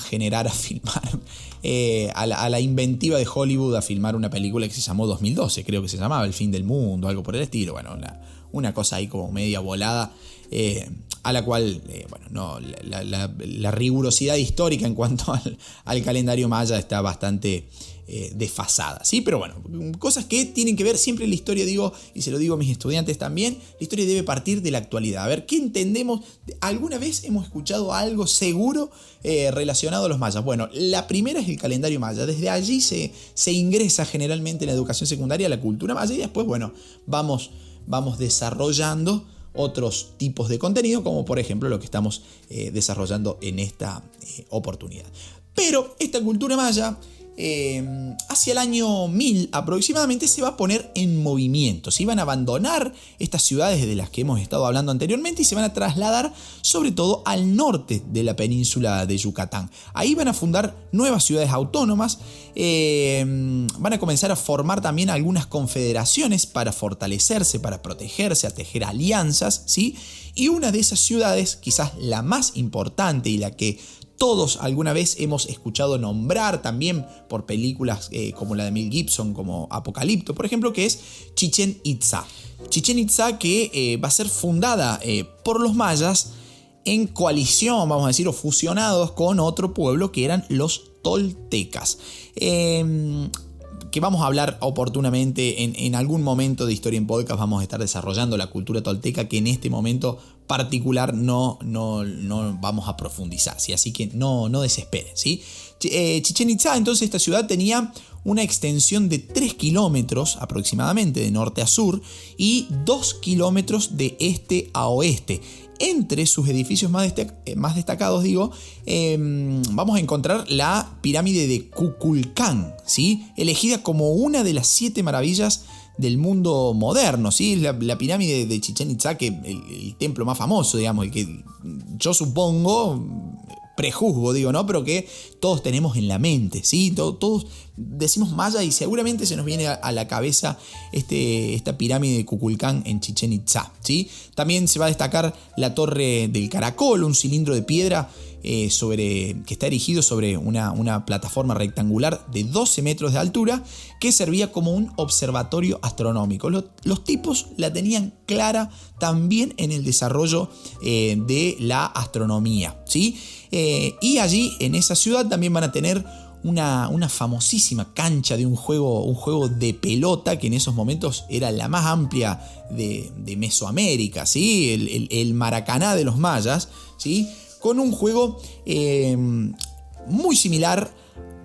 generar, 0.00 0.46
a 0.46 0.50
filmar, 0.50 1.02
eh, 1.62 2.10
a, 2.14 2.26
la, 2.26 2.60
inventiva 2.60 3.18
de 3.18 3.28
Hollywood 3.30 3.76
a 3.76 3.82
filmar 3.82 4.16
una 4.16 4.30
película 4.30 4.66
que 4.66 4.72
se 4.72 4.80
llamó 4.80 5.06
2012, 5.06 5.62
creo 5.64 5.82
que 5.82 5.88
se 5.90 5.98
llamaba 5.98 6.24
El 6.24 6.32
fin 6.32 6.50
del 6.50 6.64
mundo, 6.64 7.06
algo 7.06 7.22
por 7.22 7.36
el 7.36 7.42
estilo, 7.42 7.74
bueno, 7.74 7.98
una, 8.52 8.72
cosa 8.72 8.96
ahí 8.96 9.08
como 9.08 9.30
media 9.30 9.60
volada. 9.60 10.10
a 11.22 11.32
la 11.34 11.44
cual, 11.44 11.82
bueno, 12.08 12.26
no, 12.30 12.60
la, 12.60 13.70
rigurosidad 13.72 14.36
histórica 14.36 14.86
en 14.86 14.94
cuanto 14.94 15.32
al, 15.34 15.58
al 15.84 16.02
calendario 16.02 16.48
maya 16.48 16.78
está 16.78 17.02
bastante 17.02 17.68
eh, 18.08 18.30
desfasada, 18.36 19.04
¿sí? 19.04 19.20
Pero 19.20 19.38
bueno, 19.38 19.56
cosas 19.98 20.26
que 20.26 20.44
tienen 20.44 20.76
que 20.76 20.84
ver 20.84 20.96
siempre 20.96 21.26
la 21.26 21.34
historia, 21.34 21.64
digo, 21.64 21.92
y 22.14 22.22
se 22.22 22.30
lo 22.30 22.38
digo 22.38 22.54
a 22.54 22.56
mis 22.56 22.70
estudiantes 22.70 23.18
también, 23.18 23.54
la 23.58 23.82
historia 23.82 24.06
debe 24.06 24.22
partir 24.22 24.62
de 24.62 24.70
la 24.70 24.78
actualidad. 24.78 25.24
A 25.24 25.26
ver, 25.26 25.44
¿qué 25.44 25.56
entendemos? 25.56 26.20
¿Alguna 26.60 26.98
vez 26.98 27.24
hemos 27.24 27.46
escuchado 27.46 27.92
algo 27.92 28.28
seguro 28.28 28.92
eh, 29.24 29.50
relacionado 29.50 30.06
a 30.06 30.08
los 30.08 30.20
mayas? 30.20 30.44
Bueno, 30.44 30.68
la 30.72 31.08
primera 31.08 31.40
es 31.40 31.48
el 31.48 31.58
calendario 31.58 31.98
maya. 31.98 32.26
Desde 32.26 32.48
allí 32.48 32.80
se, 32.80 33.12
se 33.34 33.50
ingresa 33.50 34.04
generalmente 34.04 34.64
en 34.64 34.68
la 34.68 34.74
educación 34.74 35.08
secundaria 35.08 35.48
la 35.48 35.60
cultura 35.60 35.92
maya 35.92 36.14
y 36.14 36.18
después, 36.18 36.46
bueno, 36.46 36.72
vamos, 37.06 37.50
vamos 37.88 38.18
desarrollando 38.18 39.26
otros 39.52 40.12
tipos 40.16 40.48
de 40.48 40.60
contenido, 40.60 41.02
como 41.02 41.24
por 41.24 41.40
ejemplo 41.40 41.68
lo 41.68 41.80
que 41.80 41.86
estamos 41.86 42.22
eh, 42.50 42.70
desarrollando 42.70 43.38
en 43.42 43.58
esta 43.58 44.04
oportunidad. 44.50 45.06
Pero 45.56 45.96
esta 45.98 46.20
cultura 46.20 46.56
maya 46.56 46.98
Em, 47.38 48.16
hacia 48.30 48.52
el 48.52 48.58
año 48.58 49.08
1000 49.08 49.50
aproximadamente 49.52 50.26
se 50.26 50.40
va 50.40 50.48
a 50.48 50.56
poner 50.56 50.90
en 50.94 51.22
movimiento. 51.22 51.90
Se 51.90 52.02
iban 52.02 52.18
a 52.18 52.22
abandonar 52.22 52.94
estas 53.18 53.42
ciudades 53.42 53.86
de 53.86 53.94
las 53.94 54.08
que 54.08 54.22
hemos 54.22 54.40
estado 54.40 54.64
hablando 54.64 54.90
anteriormente 54.90 55.42
y 55.42 55.44
se 55.44 55.54
van 55.54 55.64
a 55.64 55.74
trasladar 55.74 56.32
sobre 56.62 56.92
todo 56.92 57.22
al 57.26 57.54
norte 57.54 58.02
de 58.10 58.22
la 58.22 58.36
península 58.36 59.04
de 59.04 59.18
Yucatán. 59.18 59.70
Ahí 59.92 60.14
van 60.14 60.28
a 60.28 60.32
fundar 60.32 60.74
nuevas 60.92 61.24
ciudades 61.24 61.50
autónomas, 61.50 62.20
em, 62.54 63.66
van 63.78 63.92
a 63.92 63.98
comenzar 63.98 64.32
a 64.32 64.36
formar 64.36 64.80
también 64.80 65.10
algunas 65.10 65.46
confederaciones 65.46 66.46
para 66.46 66.72
fortalecerse, 66.72 67.60
para 67.60 67.82
protegerse, 67.82 68.46
a 68.46 68.50
tejer 68.50 68.84
alianzas, 68.84 69.62
¿sí? 69.66 69.94
Y 70.34 70.48
una 70.48 70.72
de 70.72 70.78
esas 70.78 71.00
ciudades, 71.00 71.56
quizás 71.56 71.92
la 71.98 72.22
más 72.22 72.52
importante 72.56 73.28
y 73.28 73.38
la 73.38 73.50
que 73.50 73.78
todos 74.18 74.58
alguna 74.60 74.92
vez 74.92 75.16
hemos 75.18 75.46
escuchado 75.46 75.98
nombrar 75.98 76.62
también 76.62 77.06
por 77.28 77.46
películas 77.46 78.08
eh, 78.12 78.32
como 78.32 78.54
la 78.54 78.64
de 78.64 78.70
Mel 78.70 78.90
Gibson, 78.90 79.34
como 79.34 79.68
Apocalipto, 79.70 80.34
por 80.34 80.46
ejemplo, 80.46 80.72
que 80.72 80.86
es 80.86 81.00
Chichen 81.34 81.78
Itza. 81.84 82.24
Chichen 82.68 82.98
Itza 82.98 83.38
que 83.38 83.70
eh, 83.74 83.96
va 83.98 84.08
a 84.08 84.10
ser 84.10 84.28
fundada 84.28 84.98
eh, 85.02 85.24
por 85.44 85.60
los 85.60 85.74
mayas 85.74 86.32
en 86.84 87.08
coalición, 87.08 87.88
vamos 87.88 88.04
a 88.04 88.08
decir, 88.08 88.28
o 88.28 88.32
fusionados 88.32 89.12
con 89.12 89.40
otro 89.40 89.74
pueblo 89.74 90.12
que 90.12 90.24
eran 90.24 90.44
los 90.48 91.02
toltecas. 91.02 91.98
Em, 92.36 93.28
que 93.90 94.00
vamos 94.00 94.22
a 94.22 94.26
hablar 94.26 94.58
oportunamente 94.60 95.62
en, 95.62 95.94
algún 95.94 96.22
momento 96.22 96.66
de 96.66 96.72
Historia 96.72 96.98
en 96.98 97.06
Podcast, 97.06 97.40
vamos 97.40 97.60
a 97.60 97.62
estar 97.62 97.80
desarrollando 97.80 98.36
la 98.36 98.48
cultura 98.48 98.82
tolteca 98.82 99.26
que 99.26 99.38
en 99.38 99.46
este 99.46 99.70
momento 99.70 100.18
particular 100.46 101.14
no, 101.14 101.58
no, 101.62 102.04
no 102.04 102.58
vamos 102.60 102.88
a 102.88 102.96
profundizar, 102.96 103.60
¿sí? 103.60 103.72
así 103.72 103.92
que 103.92 104.08
no, 104.08 104.48
no 104.48 104.60
desesperen. 104.60 105.12
¿sí? 105.14 105.42
Eh, 105.82 106.20
Chichen 106.22 106.50
Itza, 106.50 106.76
entonces 106.76 107.04
esta 107.06 107.18
ciudad 107.18 107.46
tenía 107.46 107.92
una 108.24 108.42
extensión 108.42 109.08
de 109.08 109.20
3 109.20 109.54
kilómetros 109.54 110.36
aproximadamente 110.40 111.20
de 111.20 111.30
norte 111.30 111.62
a 111.62 111.66
sur 111.66 112.02
y 112.36 112.66
2 112.84 113.14
kilómetros 113.14 113.96
de 113.96 114.16
este 114.18 114.70
a 114.74 114.88
oeste. 114.88 115.40
entre 115.78 116.24
sus 116.24 116.48
edificios 116.48 116.90
más, 116.90 117.12
más 117.54 117.74
destacados, 117.74 118.22
digo, 118.22 118.50
em, 118.86 119.62
vamos 119.72 119.96
a 119.96 120.00
encontrar 120.00 120.50
la 120.50 120.96
pirámide 121.02 121.46
de 121.46 121.68
Kukulcán, 121.68 122.74
¿sí? 122.86 123.26
elegida 123.36 123.82
como 123.82 124.12
una 124.12 124.42
de 124.42 124.54
las 124.54 124.68
siete 124.68 125.02
maravillas 125.02 125.65
del 125.98 126.18
mundo 126.18 126.74
moderno, 126.74 127.30
¿sí? 127.30 127.56
La, 127.56 127.98
pirámide 127.98 128.46
de 128.46 128.60
Chichen 128.60 128.90
Itza, 128.90 129.16
que 129.16 129.28
el, 129.28 129.62
el, 129.70 129.96
templo 129.96 130.24
más 130.24 130.38
famoso, 130.38 130.78
digamos, 130.78 131.06
y 131.06 131.10
que 131.10 131.44
yo 131.98 132.12
supongo, 132.12 133.02
prejuzgo, 133.76 134.32
digo, 134.32 134.50
¿no? 134.50 134.66
Pero 134.66 134.82
que 134.82 135.08
todos 135.38 135.62
tenemos 135.62 135.96
en 135.96 136.08
la 136.08 136.18
mente, 136.18 136.62
¿sí? 136.64 136.90
Todos, 136.90 137.46
decimos 137.76 138.32
Maya 138.32 138.62
y 138.62 138.72
seguramente 138.72 139.26
se 139.26 139.36
nos 139.36 139.44
viene 139.44 139.68
a, 139.68 139.92
la 139.92 140.08
cabeza 140.08 140.58
este, 140.92 141.54
esta 141.54 141.76
pirámide 141.78 142.16
de 142.16 142.24
Kukulcán 142.24 142.82
en 142.86 143.00
Chichen 143.00 143.32
Itza, 143.32 143.72
¿sí? 143.80 144.10
También 144.34 144.66
se 144.66 144.78
va 144.78 144.86
a 144.86 144.88
destacar 144.88 145.34
la 145.56 145.74
torre 145.74 146.28
del 146.28 146.48
caracol, 146.48 147.04
un 147.04 147.14
cilindro 147.14 147.54
de 147.54 147.62
piedra 147.62 148.10
eh, 148.42 148.70
sobre, 148.70 149.42
que 149.46 149.54
está 149.54 149.66
erigido 149.66 150.02
sobre 150.02 150.36
una, 150.36 150.70
una, 150.70 151.04
plataforma 151.04 151.54
rectangular 151.54 152.24
de 152.30 152.44
12 152.44 152.82
metros 152.82 153.12
de 153.12 153.18
altura 153.18 153.64
que 153.98 154.12
servía 154.12 154.52
como 154.52 154.72
un 154.72 154.92
observatorio 154.96 155.80
astronómico. 155.82 156.50
Los, 156.50 157.04
tipos 157.04 157.48
la 157.56 157.72
tenían 157.72 158.14
clara 158.26 158.70
también 158.98 159.54
en 159.56 159.72
el 159.72 159.84
desarrollo 159.84 160.48
eh, 160.82 161.16
de 161.26 161.56
la 161.60 161.86
astronomía. 161.86 162.82
¿sí? 162.86 163.18
Eh, 163.50 163.94
y 164.00 164.18
allí 164.18 164.52
en 164.60 164.74
esa 164.74 164.94
ciudad 164.94 165.26
también 165.26 165.52
van 165.52 165.64
a 165.64 165.72
tener 165.72 166.04
una, 166.44 166.88
una, 166.88 167.08
famosísima 167.08 167.92
cancha 167.94 168.36
de 168.36 168.46
un 168.46 168.54
juego, 168.54 169.02
un 169.04 169.14
juego 169.14 169.48
de 169.48 169.74
pelota 169.74 170.38
que 170.38 170.46
en 170.46 170.54
esos 170.54 170.74
momentos 170.74 171.24
era 171.28 171.50
la 171.50 171.66
más 171.66 171.86
amplia 171.86 172.40
de, 172.70 173.10
de 173.16 173.36
Mesoamérica, 173.36 174.26
¿sí? 174.26 174.72
el, 174.72 174.88
el, 174.88 175.08
el, 175.10 175.34
Maracaná 175.34 175.96
de 175.96 176.04
los 176.04 176.16
mayas, 176.16 176.68
¿sí? 176.96 177.28
Con 177.66 177.80
un 177.80 177.90
juego 177.90 178.38
eh, 178.64 179.16
muy 180.06 180.36
similar 180.36 180.88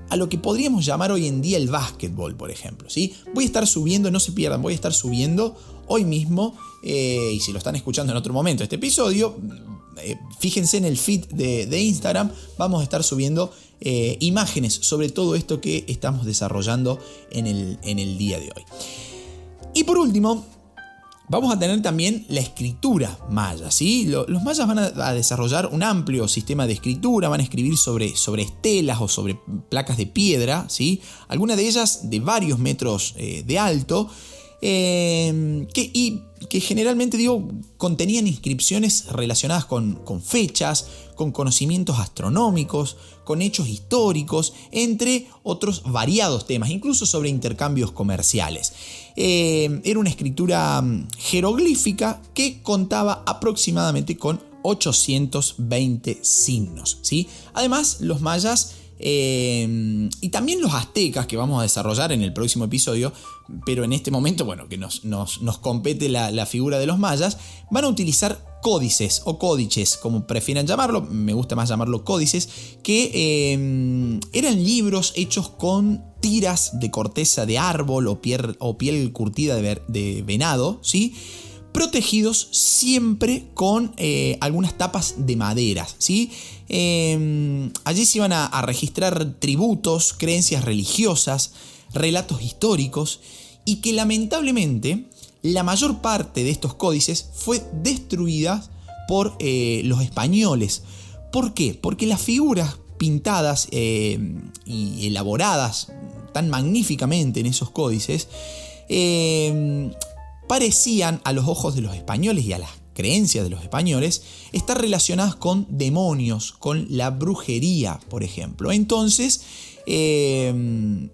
a 0.08 0.16
lo 0.16 0.30
que 0.30 0.38
podríamos 0.38 0.86
llamar 0.86 1.12
hoy 1.12 1.26
en 1.26 1.42
día 1.42 1.58
el 1.58 1.68
básquetbol, 1.68 2.36
por 2.36 2.52
ejemplo. 2.52 2.92
¿sí? 2.92 3.16
Voy 3.34 3.46
a 3.46 3.48
estar 3.48 3.66
subiendo, 3.66 4.12
no 4.12 4.20
se 4.20 4.32
pierdan, 4.32 4.62
voy 4.62 4.74
a 4.74 4.76
estar 4.76 4.94
subiendo 4.94 5.58
hoy 5.88 6.06
mismo, 6.06 6.56
eh, 6.84 7.32
y 7.34 7.40
si 7.40 7.52
lo 7.52 7.58
están 7.58 7.76
escuchando 7.76 8.14
en 8.14 8.18
otro 8.18 8.36
momento, 8.36 8.62
este 8.62 8.76
episodio, 8.76 9.36
eh, 9.98 10.20
fíjense 10.40 10.78
en 10.78 10.86
el 10.86 10.96
feed 10.96 11.26
de, 11.30 11.82
Instagram, 11.82 12.32
vamos 12.56 12.82
a 12.82 12.84
estar 12.84 13.04
subiendo 13.04 13.52
imágenes 14.20 14.76
sobre 14.76 15.10
todo 15.10 15.34
esto 15.34 15.60
que 15.60 15.86
estamos 15.88 16.28
desarrollando 16.28 17.00
en 17.32 17.48
el, 17.48 17.80
en 17.82 17.98
el 17.98 18.20
día 18.20 18.40
de 18.40 18.52
hoy. 18.56 18.64
Y 19.74 19.86
por 19.86 19.98
último, 19.98 20.46
Vamos 21.30 21.54
a 21.54 21.60
tener 21.60 21.82
también 21.82 22.26
la 22.28 22.42
escritura 22.42 23.18
maya, 23.30 23.72
¿sí? 23.72 24.06
Los 24.06 24.44
mayas 24.44 24.68
van 24.68 24.80
a 24.80 25.14
desarrollar 25.14 25.68
un 25.68 25.82
amplio 25.82 26.28
sistema 26.28 26.68
de 26.68 26.74
escritura, 26.74 27.30
van 27.30 27.40
a 27.40 27.44
escribir 27.44 27.78
sobre, 27.78 28.16
sobre 28.18 28.44
estelas 28.44 29.00
o 29.00 29.08
sobre 29.08 29.40
placas 29.70 29.98
de 29.98 30.08
piedra, 30.08 30.66
¿sí? 30.68 31.02
Algunas 31.30 31.56
de 31.56 31.68
ellas 31.68 32.10
de 32.10 32.20
varios 32.20 32.60
metros 32.60 33.14
eh, 33.18 33.44
de 33.46 33.60
alto, 33.60 34.10
eh, 34.62 35.68
que, 35.74 35.90
y 35.94 36.22
que 36.50 36.60
generalmente 36.60 37.18
digo, 37.18 37.48
contenían 37.78 38.28
inscripciones 38.28 39.06
relacionadas 39.08 39.66
con, 39.66 40.22
fechas, 40.22 40.88
con 41.16 41.32
conocimientos 41.32 42.00
astronómicos, 42.00 42.98
con 43.24 43.42
hechos 43.42 43.68
históricos, 43.68 44.54
entre 44.72 45.28
otros 45.44 45.84
variados 45.86 46.48
temas, 46.48 46.70
incluso 46.70 47.06
sobre 47.06 47.30
intercambios 47.30 47.92
comerciales. 47.92 48.74
Eh, 49.16 49.82
era 49.84 50.00
una 50.00 50.10
escritura 50.10 50.82
mm, 50.82 51.08
jeroglífica 51.18 52.22
que 52.34 52.62
contaba 52.62 53.24
aproximadamente 53.26 54.18
con 54.18 54.42
820 54.64 56.20
signos. 56.22 57.00
¿sí? 57.02 57.28
Además, 57.54 58.02
los 58.02 58.22
mayas 58.22 58.76
eh, 59.04 60.10
y 60.22 60.30
también 60.30 60.62
los 60.62 60.74
aztecas 60.74 61.28
que 61.28 61.38
vamos 61.38 61.60
a 61.60 61.64
desarrollar 61.64 62.12
en 62.12 62.22
el 62.22 62.34
próximo 62.34 62.66
episodio, 62.66 63.12
pero 63.66 63.84
en 63.84 63.94
este 63.94 64.12
momento, 64.12 64.46
bueno, 64.46 64.68
que 64.68 64.78
nos, 64.78 65.04
nos, 65.04 65.40
compete 65.60 66.10
la, 66.10 66.46
figura 66.46 66.80
de 66.80 66.86
los 66.86 67.00
mayas, 67.00 67.38
van 67.70 67.86
a 67.86 67.88
utilizar 67.88 68.60
códices 68.62 69.22
o 69.26 69.40
códices, 69.40 69.98
como 69.98 70.28
prefieran 70.28 70.68
llamarlo, 70.68 71.02
me 71.02 71.34
gusta 71.34 71.56
más 71.56 71.70
llamarlo 71.70 72.06
códices, 72.06 72.50
que 72.84 73.12
eh, 73.14 74.20
eran 74.34 74.64
libros 74.64 75.14
hechos 75.16 75.50
con 75.50 76.04
tiras 76.22 76.80
de 76.80 76.92
corteza 76.92 77.46
de 77.46 77.58
árbol 77.58 78.08
o 78.08 78.22
piel, 78.22 78.56
o 78.60 78.78
piel 78.78 79.12
curtida 79.12 79.56
de, 79.56 79.82
de 79.88 80.22
venado, 80.22 80.80
¿sí? 80.84 81.16
Protegidos 81.72 82.50
siempre 82.52 83.46
con 83.54 83.94
eh, 83.98 84.38
algunas 84.42 84.78
tapas 84.78 85.16
de 85.18 85.36
madera. 85.36 85.88
¿sí? 85.98 86.32
Em, 86.68 87.72
allí 87.84 88.06
se 88.06 88.20
iban 88.20 88.34
a, 88.34 88.62
registrar 88.62 89.34
tributos, 89.40 90.14
creencias 90.14 90.66
religiosas, 90.66 91.54
relatos 91.94 92.42
históricos 92.42 93.22
y 93.66 93.78
que 93.78 93.94
lamentablemente 93.94 95.06
la 95.42 95.64
mayor 95.64 96.02
parte 96.02 96.44
de 96.44 96.52
estos 96.52 96.74
códices 96.76 97.30
fue 97.34 97.62
destruida 97.82 98.64
por 99.08 99.36
eh, 99.40 99.82
los 99.86 100.02
españoles. 100.02 100.84
¿Por 101.32 101.54
qué? 101.54 101.74
Porque 101.74 102.06
las 102.06 102.22
figuras 102.22 102.78
pintadas 102.98 103.68
em, 103.72 104.52
y 104.66 105.08
elaboradas 105.08 105.92
tan 106.34 106.50
magníficamente 106.50 107.40
en 107.40 107.48
esos 107.48 107.72
códices 107.72 108.28
parecían 110.52 111.22
a 111.24 111.32
los 111.32 111.48
ojos 111.48 111.76
de 111.76 111.82
los 111.82 111.96
españoles 111.96 112.44
y 112.44 112.52
a 112.52 112.60
las 112.60 112.72
creencias 112.94 113.46
de 113.46 113.50
los 113.50 113.62
españoles 113.62 114.22
estar 114.52 114.78
relacionadas 114.78 115.38
con 115.38 115.66
demonios, 115.70 116.52
con 116.52 116.88
la 116.90 117.10
brujería, 117.10 118.02
por 118.10 118.22
ejemplo. 118.22 118.74
Entonces, 118.74 119.44
em, 119.86 121.10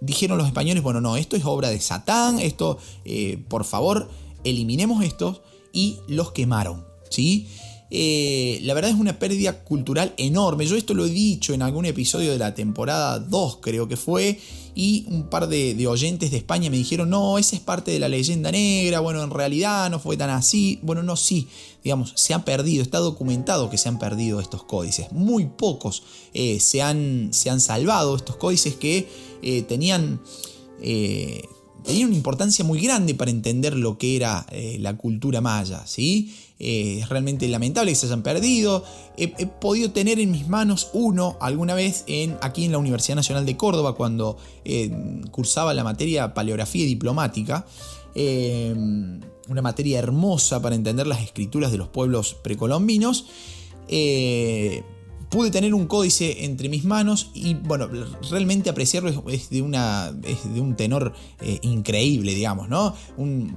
dijeron 0.00 0.38
los 0.38 0.48
españoles, 0.48 0.82
bueno, 0.82 1.00
no, 1.00 1.16
esto 1.16 1.36
es 1.36 1.44
obra 1.44 1.68
de 1.68 1.78
Satán, 1.80 2.40
esto, 2.40 2.78
eh, 3.04 3.38
por 3.46 3.64
favor, 3.64 4.10
eliminemos 4.42 5.04
esto 5.04 5.40
y 5.72 5.98
los 6.08 6.32
quemaron, 6.32 6.84
¿sí? 7.10 7.46
Eh, 7.90 8.60
la 8.62 8.74
verdad 8.74 8.92
es 8.92 8.96
una 8.96 9.18
pérdida 9.18 9.64
cultural 9.64 10.14
enorme. 10.16 10.66
Yo 10.66 10.76
esto 10.76 10.94
lo 10.94 11.06
he 11.06 11.10
dicho 11.10 11.52
en 11.52 11.62
algún 11.62 11.86
episodio 11.86 12.30
de 12.30 12.38
la 12.38 12.54
temporada 12.54 13.18
2, 13.18 13.58
creo 13.60 13.88
que 13.88 13.96
fue, 13.96 14.38
y 14.74 15.04
un 15.08 15.28
par 15.28 15.48
de, 15.48 15.86
oyentes 15.88 16.30
de 16.30 16.36
España 16.36 16.70
me 16.70 16.76
dijeron, 16.76 17.10
no, 17.10 17.38
esa 17.38 17.56
es 17.56 17.62
parte 17.62 17.90
de 17.90 17.98
la 17.98 18.08
leyenda 18.08 18.52
negra, 18.52 19.00
bueno, 19.00 19.22
en 19.22 19.30
realidad 19.30 19.90
no 19.90 19.98
fue 19.98 20.16
tan 20.16 20.30
así. 20.30 20.78
Bueno, 20.82 21.02
no, 21.02 21.16
sí, 21.16 21.48
digamos, 21.82 22.12
se 22.14 22.32
han 22.32 22.44
perdido, 22.44 22.82
está 22.82 22.98
documentado 22.98 23.70
que 23.70 23.78
se 23.78 23.88
han 23.88 23.98
perdido 23.98 24.40
estos 24.40 24.62
códices. 24.62 25.10
Muy 25.10 25.46
pocos 25.46 26.04
eh, 26.32 26.60
se, 26.60 26.82
han, 26.82 27.30
se, 27.32 27.50
han, 27.50 27.60
salvado, 27.60 28.14
estos 28.14 28.36
códices 28.36 28.76
que 28.76 29.08
eh, 29.42 29.62
tenían 29.62 30.20
tenía 31.84 32.06
una 32.06 32.14
importancia 32.14 32.64
muy 32.64 32.80
grande 32.80 33.14
para 33.14 33.30
entender 33.30 33.76
lo 33.76 33.98
que 33.98 34.16
era 34.16 34.46
eh, 34.50 34.76
la 34.80 34.96
cultura 34.96 35.40
maya, 35.40 35.86
¿sí? 35.86 36.34
Eh, 36.60 37.00
es 37.00 37.08
realmente 37.08 37.48
lamentable 37.48 37.90
que 37.90 37.96
se 37.96 38.06
hayan 38.06 38.22
perdido. 38.22 38.84
He, 39.16 39.28
podido 39.46 39.90
tener 39.90 40.20
en 40.20 40.30
mis 40.30 40.46
manos 40.48 40.90
uno 40.92 41.36
alguna 41.40 41.74
vez 41.74 42.04
en, 42.06 42.36
aquí 42.42 42.64
en 42.64 42.72
la 42.72 42.78
Universidad 42.78 43.16
Nacional 43.16 43.44
de 43.46 43.56
Córdoba 43.56 43.94
cuando 43.94 44.36
eh, 44.64 44.90
cursaba 45.30 45.74
la 45.74 45.82
materia 45.82 46.32
Paleografía 46.34 46.86
Diplomática. 46.86 47.66
una 48.14 49.62
materia 49.62 49.98
hermosa 49.98 50.62
para 50.62 50.76
entender 50.76 51.06
las 51.06 51.22
escrituras 51.22 51.72
de 51.72 51.78
los 51.78 51.88
pueblos 51.88 52.34
precolombinos 52.34 53.26
pude 55.30 55.50
tener 55.50 55.72
un 55.72 55.86
códice 55.86 56.44
entre 56.44 56.68
mis 56.68 56.84
manos 56.84 57.30
y 57.32 57.54
bueno, 57.54 57.88
realmente 58.30 58.68
apreciarlo 58.68 59.30
es, 59.30 59.48
de, 59.48 59.62
una, 59.62 60.12
de 60.12 60.60
un 60.60 60.76
tenor 60.76 61.14
eh, 61.40 61.60
increíble, 61.62 62.34
digamos, 62.34 62.68
¿no? 62.68 62.94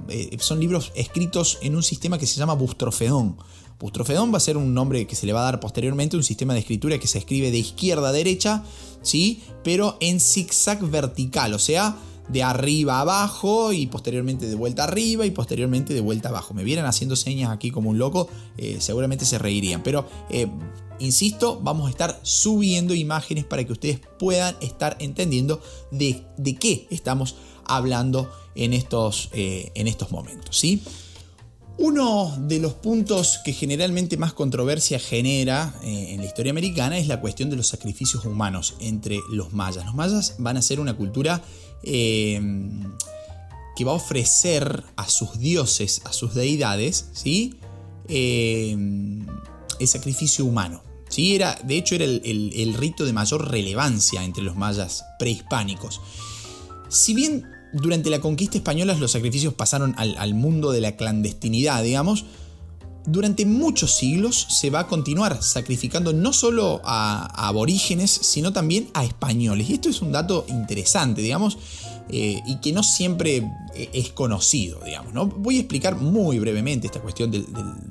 Eh, 0.08 0.36
son 0.38 0.60
libros 0.60 0.92
escritos 0.94 1.58
en 1.62 1.74
un 1.76 1.82
sistema 1.82 2.16
que 2.16 2.26
se 2.26 2.38
llama 2.38 2.54
Bustrofedón. 2.54 3.36
Bustrofedón 3.78 4.32
va 4.32 4.36
a 4.36 4.40
ser 4.40 4.56
un 4.56 4.72
nombre 4.72 5.06
que 5.06 5.16
se 5.16 5.26
le 5.26 5.32
va 5.32 5.40
a 5.40 5.44
dar 5.44 5.60
posteriormente, 5.60 6.16
un 6.16 6.22
sistema 6.22 6.54
de 6.54 6.60
escritura 6.60 6.98
que 6.98 7.08
se 7.08 7.18
escribe 7.18 7.50
de 7.50 7.58
izquierda 7.58 8.08
a 8.08 8.12
derecha, 8.12 8.62
¿sí? 9.02 9.42
Pero 9.64 9.98
en 10.00 10.20
zigzag 10.20 10.88
vertical, 10.88 11.54
o 11.54 11.58
sea, 11.58 11.96
de 12.28 12.42
arriba 12.42 13.00
abajo 13.00 13.72
y 13.72 13.86
posteriormente 13.86 14.46
de 14.46 14.54
vuelta 14.54 14.84
arriba 14.84 15.26
y 15.26 15.30
posteriormente 15.30 15.94
de 15.94 16.00
vuelta 16.00 16.30
abajo. 16.30 16.54
Me 16.54 16.64
vieran 16.64 16.86
haciendo 16.86 17.16
señas 17.16 17.50
aquí 17.50 17.70
como 17.70 17.90
un 17.90 17.98
loco, 17.98 18.28
eh, 18.56 18.78
seguramente 18.80 19.24
se 19.24 19.38
reirían. 19.38 19.82
Pero, 19.82 20.08
eh, 20.30 20.46
insisto, 20.98 21.60
vamos 21.62 21.86
a 21.86 21.90
estar 21.90 22.20
subiendo 22.22 22.94
imágenes 22.94 23.44
para 23.44 23.64
que 23.64 23.72
ustedes 23.72 24.00
puedan 24.18 24.56
estar 24.60 24.96
entendiendo 25.00 25.60
de, 25.90 26.24
qué 26.58 26.86
estamos 26.90 27.36
hablando 27.66 28.30
en 28.54 28.72
estos, 28.72 29.30
eh, 29.32 29.70
en 29.74 29.86
estos 29.86 30.10
momentos. 30.10 30.56
¿sí? 30.58 30.82
Uno 31.76 32.34
de 32.38 32.60
los 32.60 32.74
puntos 32.74 33.40
que 33.44 33.52
generalmente 33.52 34.16
más 34.16 34.32
controversia 34.32 35.00
genera 35.00 35.74
en 35.82 36.20
la 36.20 36.26
historia 36.26 36.50
americana 36.50 36.98
es 36.98 37.08
la 37.08 37.20
cuestión 37.20 37.50
de 37.50 37.56
los 37.56 37.66
sacrificios 37.66 38.24
humanos 38.24 38.76
entre 38.78 39.18
los 39.28 39.52
mayas. 39.52 39.84
Los 39.84 39.94
mayas 39.94 40.36
van 40.38 40.56
a 40.56 40.62
ser 40.62 40.78
una 40.78 40.96
cultura 40.96 41.42
Em, 41.86 42.82
que 43.76 43.84
va 43.84 43.92
a 43.92 43.96
ofrecer 43.96 44.84
a 44.96 45.08
sus 45.08 45.38
dioses, 45.38 46.00
a 46.04 46.12
sus 46.12 46.34
deidades, 46.34 47.08
¿sí? 47.12 47.58
el 48.08 49.26
sacrificio 49.86 50.44
humano. 50.44 50.82
¿sí? 51.08 51.34
Era, 51.34 51.58
de 51.64 51.76
hecho, 51.76 51.94
era 51.94 52.04
el, 52.04 52.74
rito 52.74 53.04
de 53.04 53.12
mayor 53.12 53.50
relevancia 53.50 54.24
entre 54.24 54.44
los 54.44 54.56
mayas 54.56 55.04
prehispánicos. 55.18 56.00
Si 56.88 57.14
bien 57.14 57.44
durante 57.72 58.10
la 58.10 58.20
conquista 58.20 58.56
española 58.56 58.94
los 58.94 59.10
sacrificios 59.10 59.54
pasaron 59.54 59.94
al, 59.98 60.34
mundo 60.34 60.70
de 60.70 60.80
la 60.80 60.96
clandestinidad, 60.96 61.82
digamos, 61.82 62.24
durante 63.06 63.44
muchos 63.44 63.94
siglos 63.94 64.46
se 64.48 64.70
va 64.70 64.80
a 64.80 64.86
continuar 64.86 65.42
sacrificando 65.42 66.12
no 66.12 66.32
solo 66.32 66.80
a, 66.84 67.46
aborígenes, 67.48 68.10
sino 68.10 68.52
también 68.52 68.88
a 68.94 69.04
españoles. 69.04 69.68
Y 69.68 69.74
esto 69.74 69.88
es 69.88 70.00
un 70.00 70.12
dato 70.12 70.46
interesante, 70.48 71.20
digamos, 71.20 71.58
eh, 72.08 72.40
y 72.46 72.56
que 72.56 72.72
no 72.72 72.82
siempre 72.82 73.36
eh, 73.74 73.90
es 73.92 74.10
conocido, 74.10 74.80
digamos. 74.84 75.12
¿no? 75.12 75.26
Voy 75.26 75.56
a 75.56 75.60
explicar 75.60 75.96
muy 75.96 76.38
brevemente 76.38 76.86
esta 76.86 77.00
cuestión 77.00 77.30
de, 77.30 77.44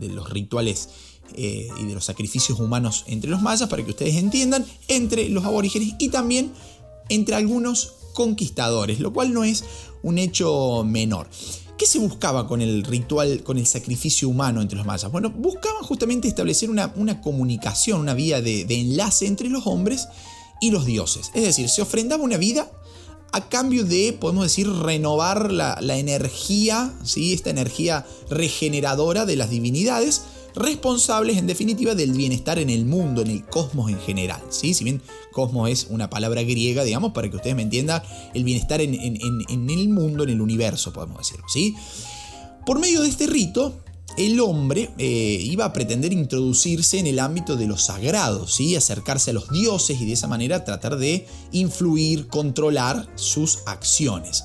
los 0.09 0.29
rituales 0.29 0.89
eh, 1.35 1.67
y 1.79 1.85
de 1.85 1.93
los 1.93 2.05
sacrificios 2.05 2.59
humanos 2.59 3.05
entre 3.07 3.29
los 3.29 3.41
mayas 3.41 3.69
para 3.69 3.83
que 3.83 3.91
ustedes 3.91 4.15
entiendan, 4.15 4.65
entre 4.87 5.29
los 5.29 5.45
aborígenes 5.45 5.93
y 5.99 6.09
también 6.09 6.51
entre 7.09 7.35
algunos 7.35 7.93
conquistadores, 8.13 8.99
lo 8.99 9.13
cual 9.13 9.33
no 9.33 9.43
es 9.43 9.63
un 10.03 10.17
hecho 10.17 10.83
menor. 10.85 11.27
¿Qué 11.83 11.89
se 11.89 11.99
buscaba 11.99 12.47
con 12.47 12.61
el 12.61 12.85
ritual, 12.85 13.43
con 13.43 13.57
el 13.57 13.67
sacrificio 13.67 14.29
humano 14.29 14.61
entre 14.61 14.77
los 14.77 14.85
mayas? 14.85 15.11
Bueno, 15.11 15.29
buscaban 15.29 15.83
justamente 15.83 16.29
establecer 16.29 16.69
una, 16.69 17.19
comunicación, 17.19 17.99
una 17.99 18.13
vía 18.13 18.41
de, 18.41 18.65
enlace 18.69 19.27
entre 19.27 19.49
los 19.49 19.67
hombres 19.67 20.07
y 20.61 20.71
los 20.71 20.85
dioses. 20.85 21.29
Es 21.33 21.43
decir, 21.43 21.67
se 21.67 21.81
ofrendaba 21.81 22.23
una 22.23 22.37
vida 22.37 22.71
a 23.33 23.49
cambio 23.49 23.83
de, 23.83 24.13
podemos 24.13 24.45
decir, 24.45 24.71
renovar 24.71 25.51
la, 25.51 25.97
energía, 25.97 26.93
¿sí? 27.03 27.33
esta 27.33 27.49
energía 27.49 28.05
regeneradora 28.29 29.25
de 29.25 29.35
las 29.35 29.49
divinidades, 29.49 30.21
responsables 30.55 31.37
en 31.37 31.47
definitiva 31.47 31.95
del 31.95 32.11
bienestar 32.13 32.59
en 32.59 32.69
el 32.69 32.85
mundo, 32.85 33.21
en 33.21 33.29
el 33.29 33.45
cosmos 33.45 33.89
en 33.91 33.99
general. 33.99 34.41
¿sí? 34.49 34.73
Si 34.73 34.83
bien 34.83 35.01
cosmos 35.31 35.69
es 35.69 35.87
una 35.89 36.09
palabra 36.09 36.43
griega, 36.43 36.83
digamos, 36.83 37.13
para 37.13 37.29
que 37.29 37.35
ustedes 37.35 37.55
me 37.55 37.61
entiendan, 37.61 38.01
el 38.33 38.43
bienestar 38.43 38.81
en, 38.81 38.93
el 38.93 39.89
mundo, 39.89 40.23
en 40.23 40.29
el 40.29 40.41
universo, 40.41 40.93
podemos 40.93 41.19
decirlo. 41.19 41.45
¿sí? 41.49 41.75
Por 42.65 42.79
medio 42.79 43.01
de 43.01 43.09
este 43.09 43.27
rito, 43.27 43.73
el 44.17 44.39
hombre 44.39 44.91
eh, 44.97 45.39
iba 45.41 45.65
a 45.65 45.73
pretender 45.73 46.13
introducirse 46.13 46.99
en 46.99 47.07
el 47.07 47.19
ámbito 47.19 47.55
de 47.55 47.65
lo 47.65 47.77
sagrado, 47.77 48.47
¿sí? 48.47 48.75
acercarse 48.75 49.31
a 49.31 49.33
los 49.33 49.49
dioses 49.49 49.99
y 49.99 50.05
de 50.05 50.13
esa 50.13 50.27
manera 50.27 50.63
tratar 50.63 50.97
de 50.97 51.25
influir, 51.51 52.27
controlar 52.27 53.09
sus 53.15 53.59
acciones. 53.65 54.43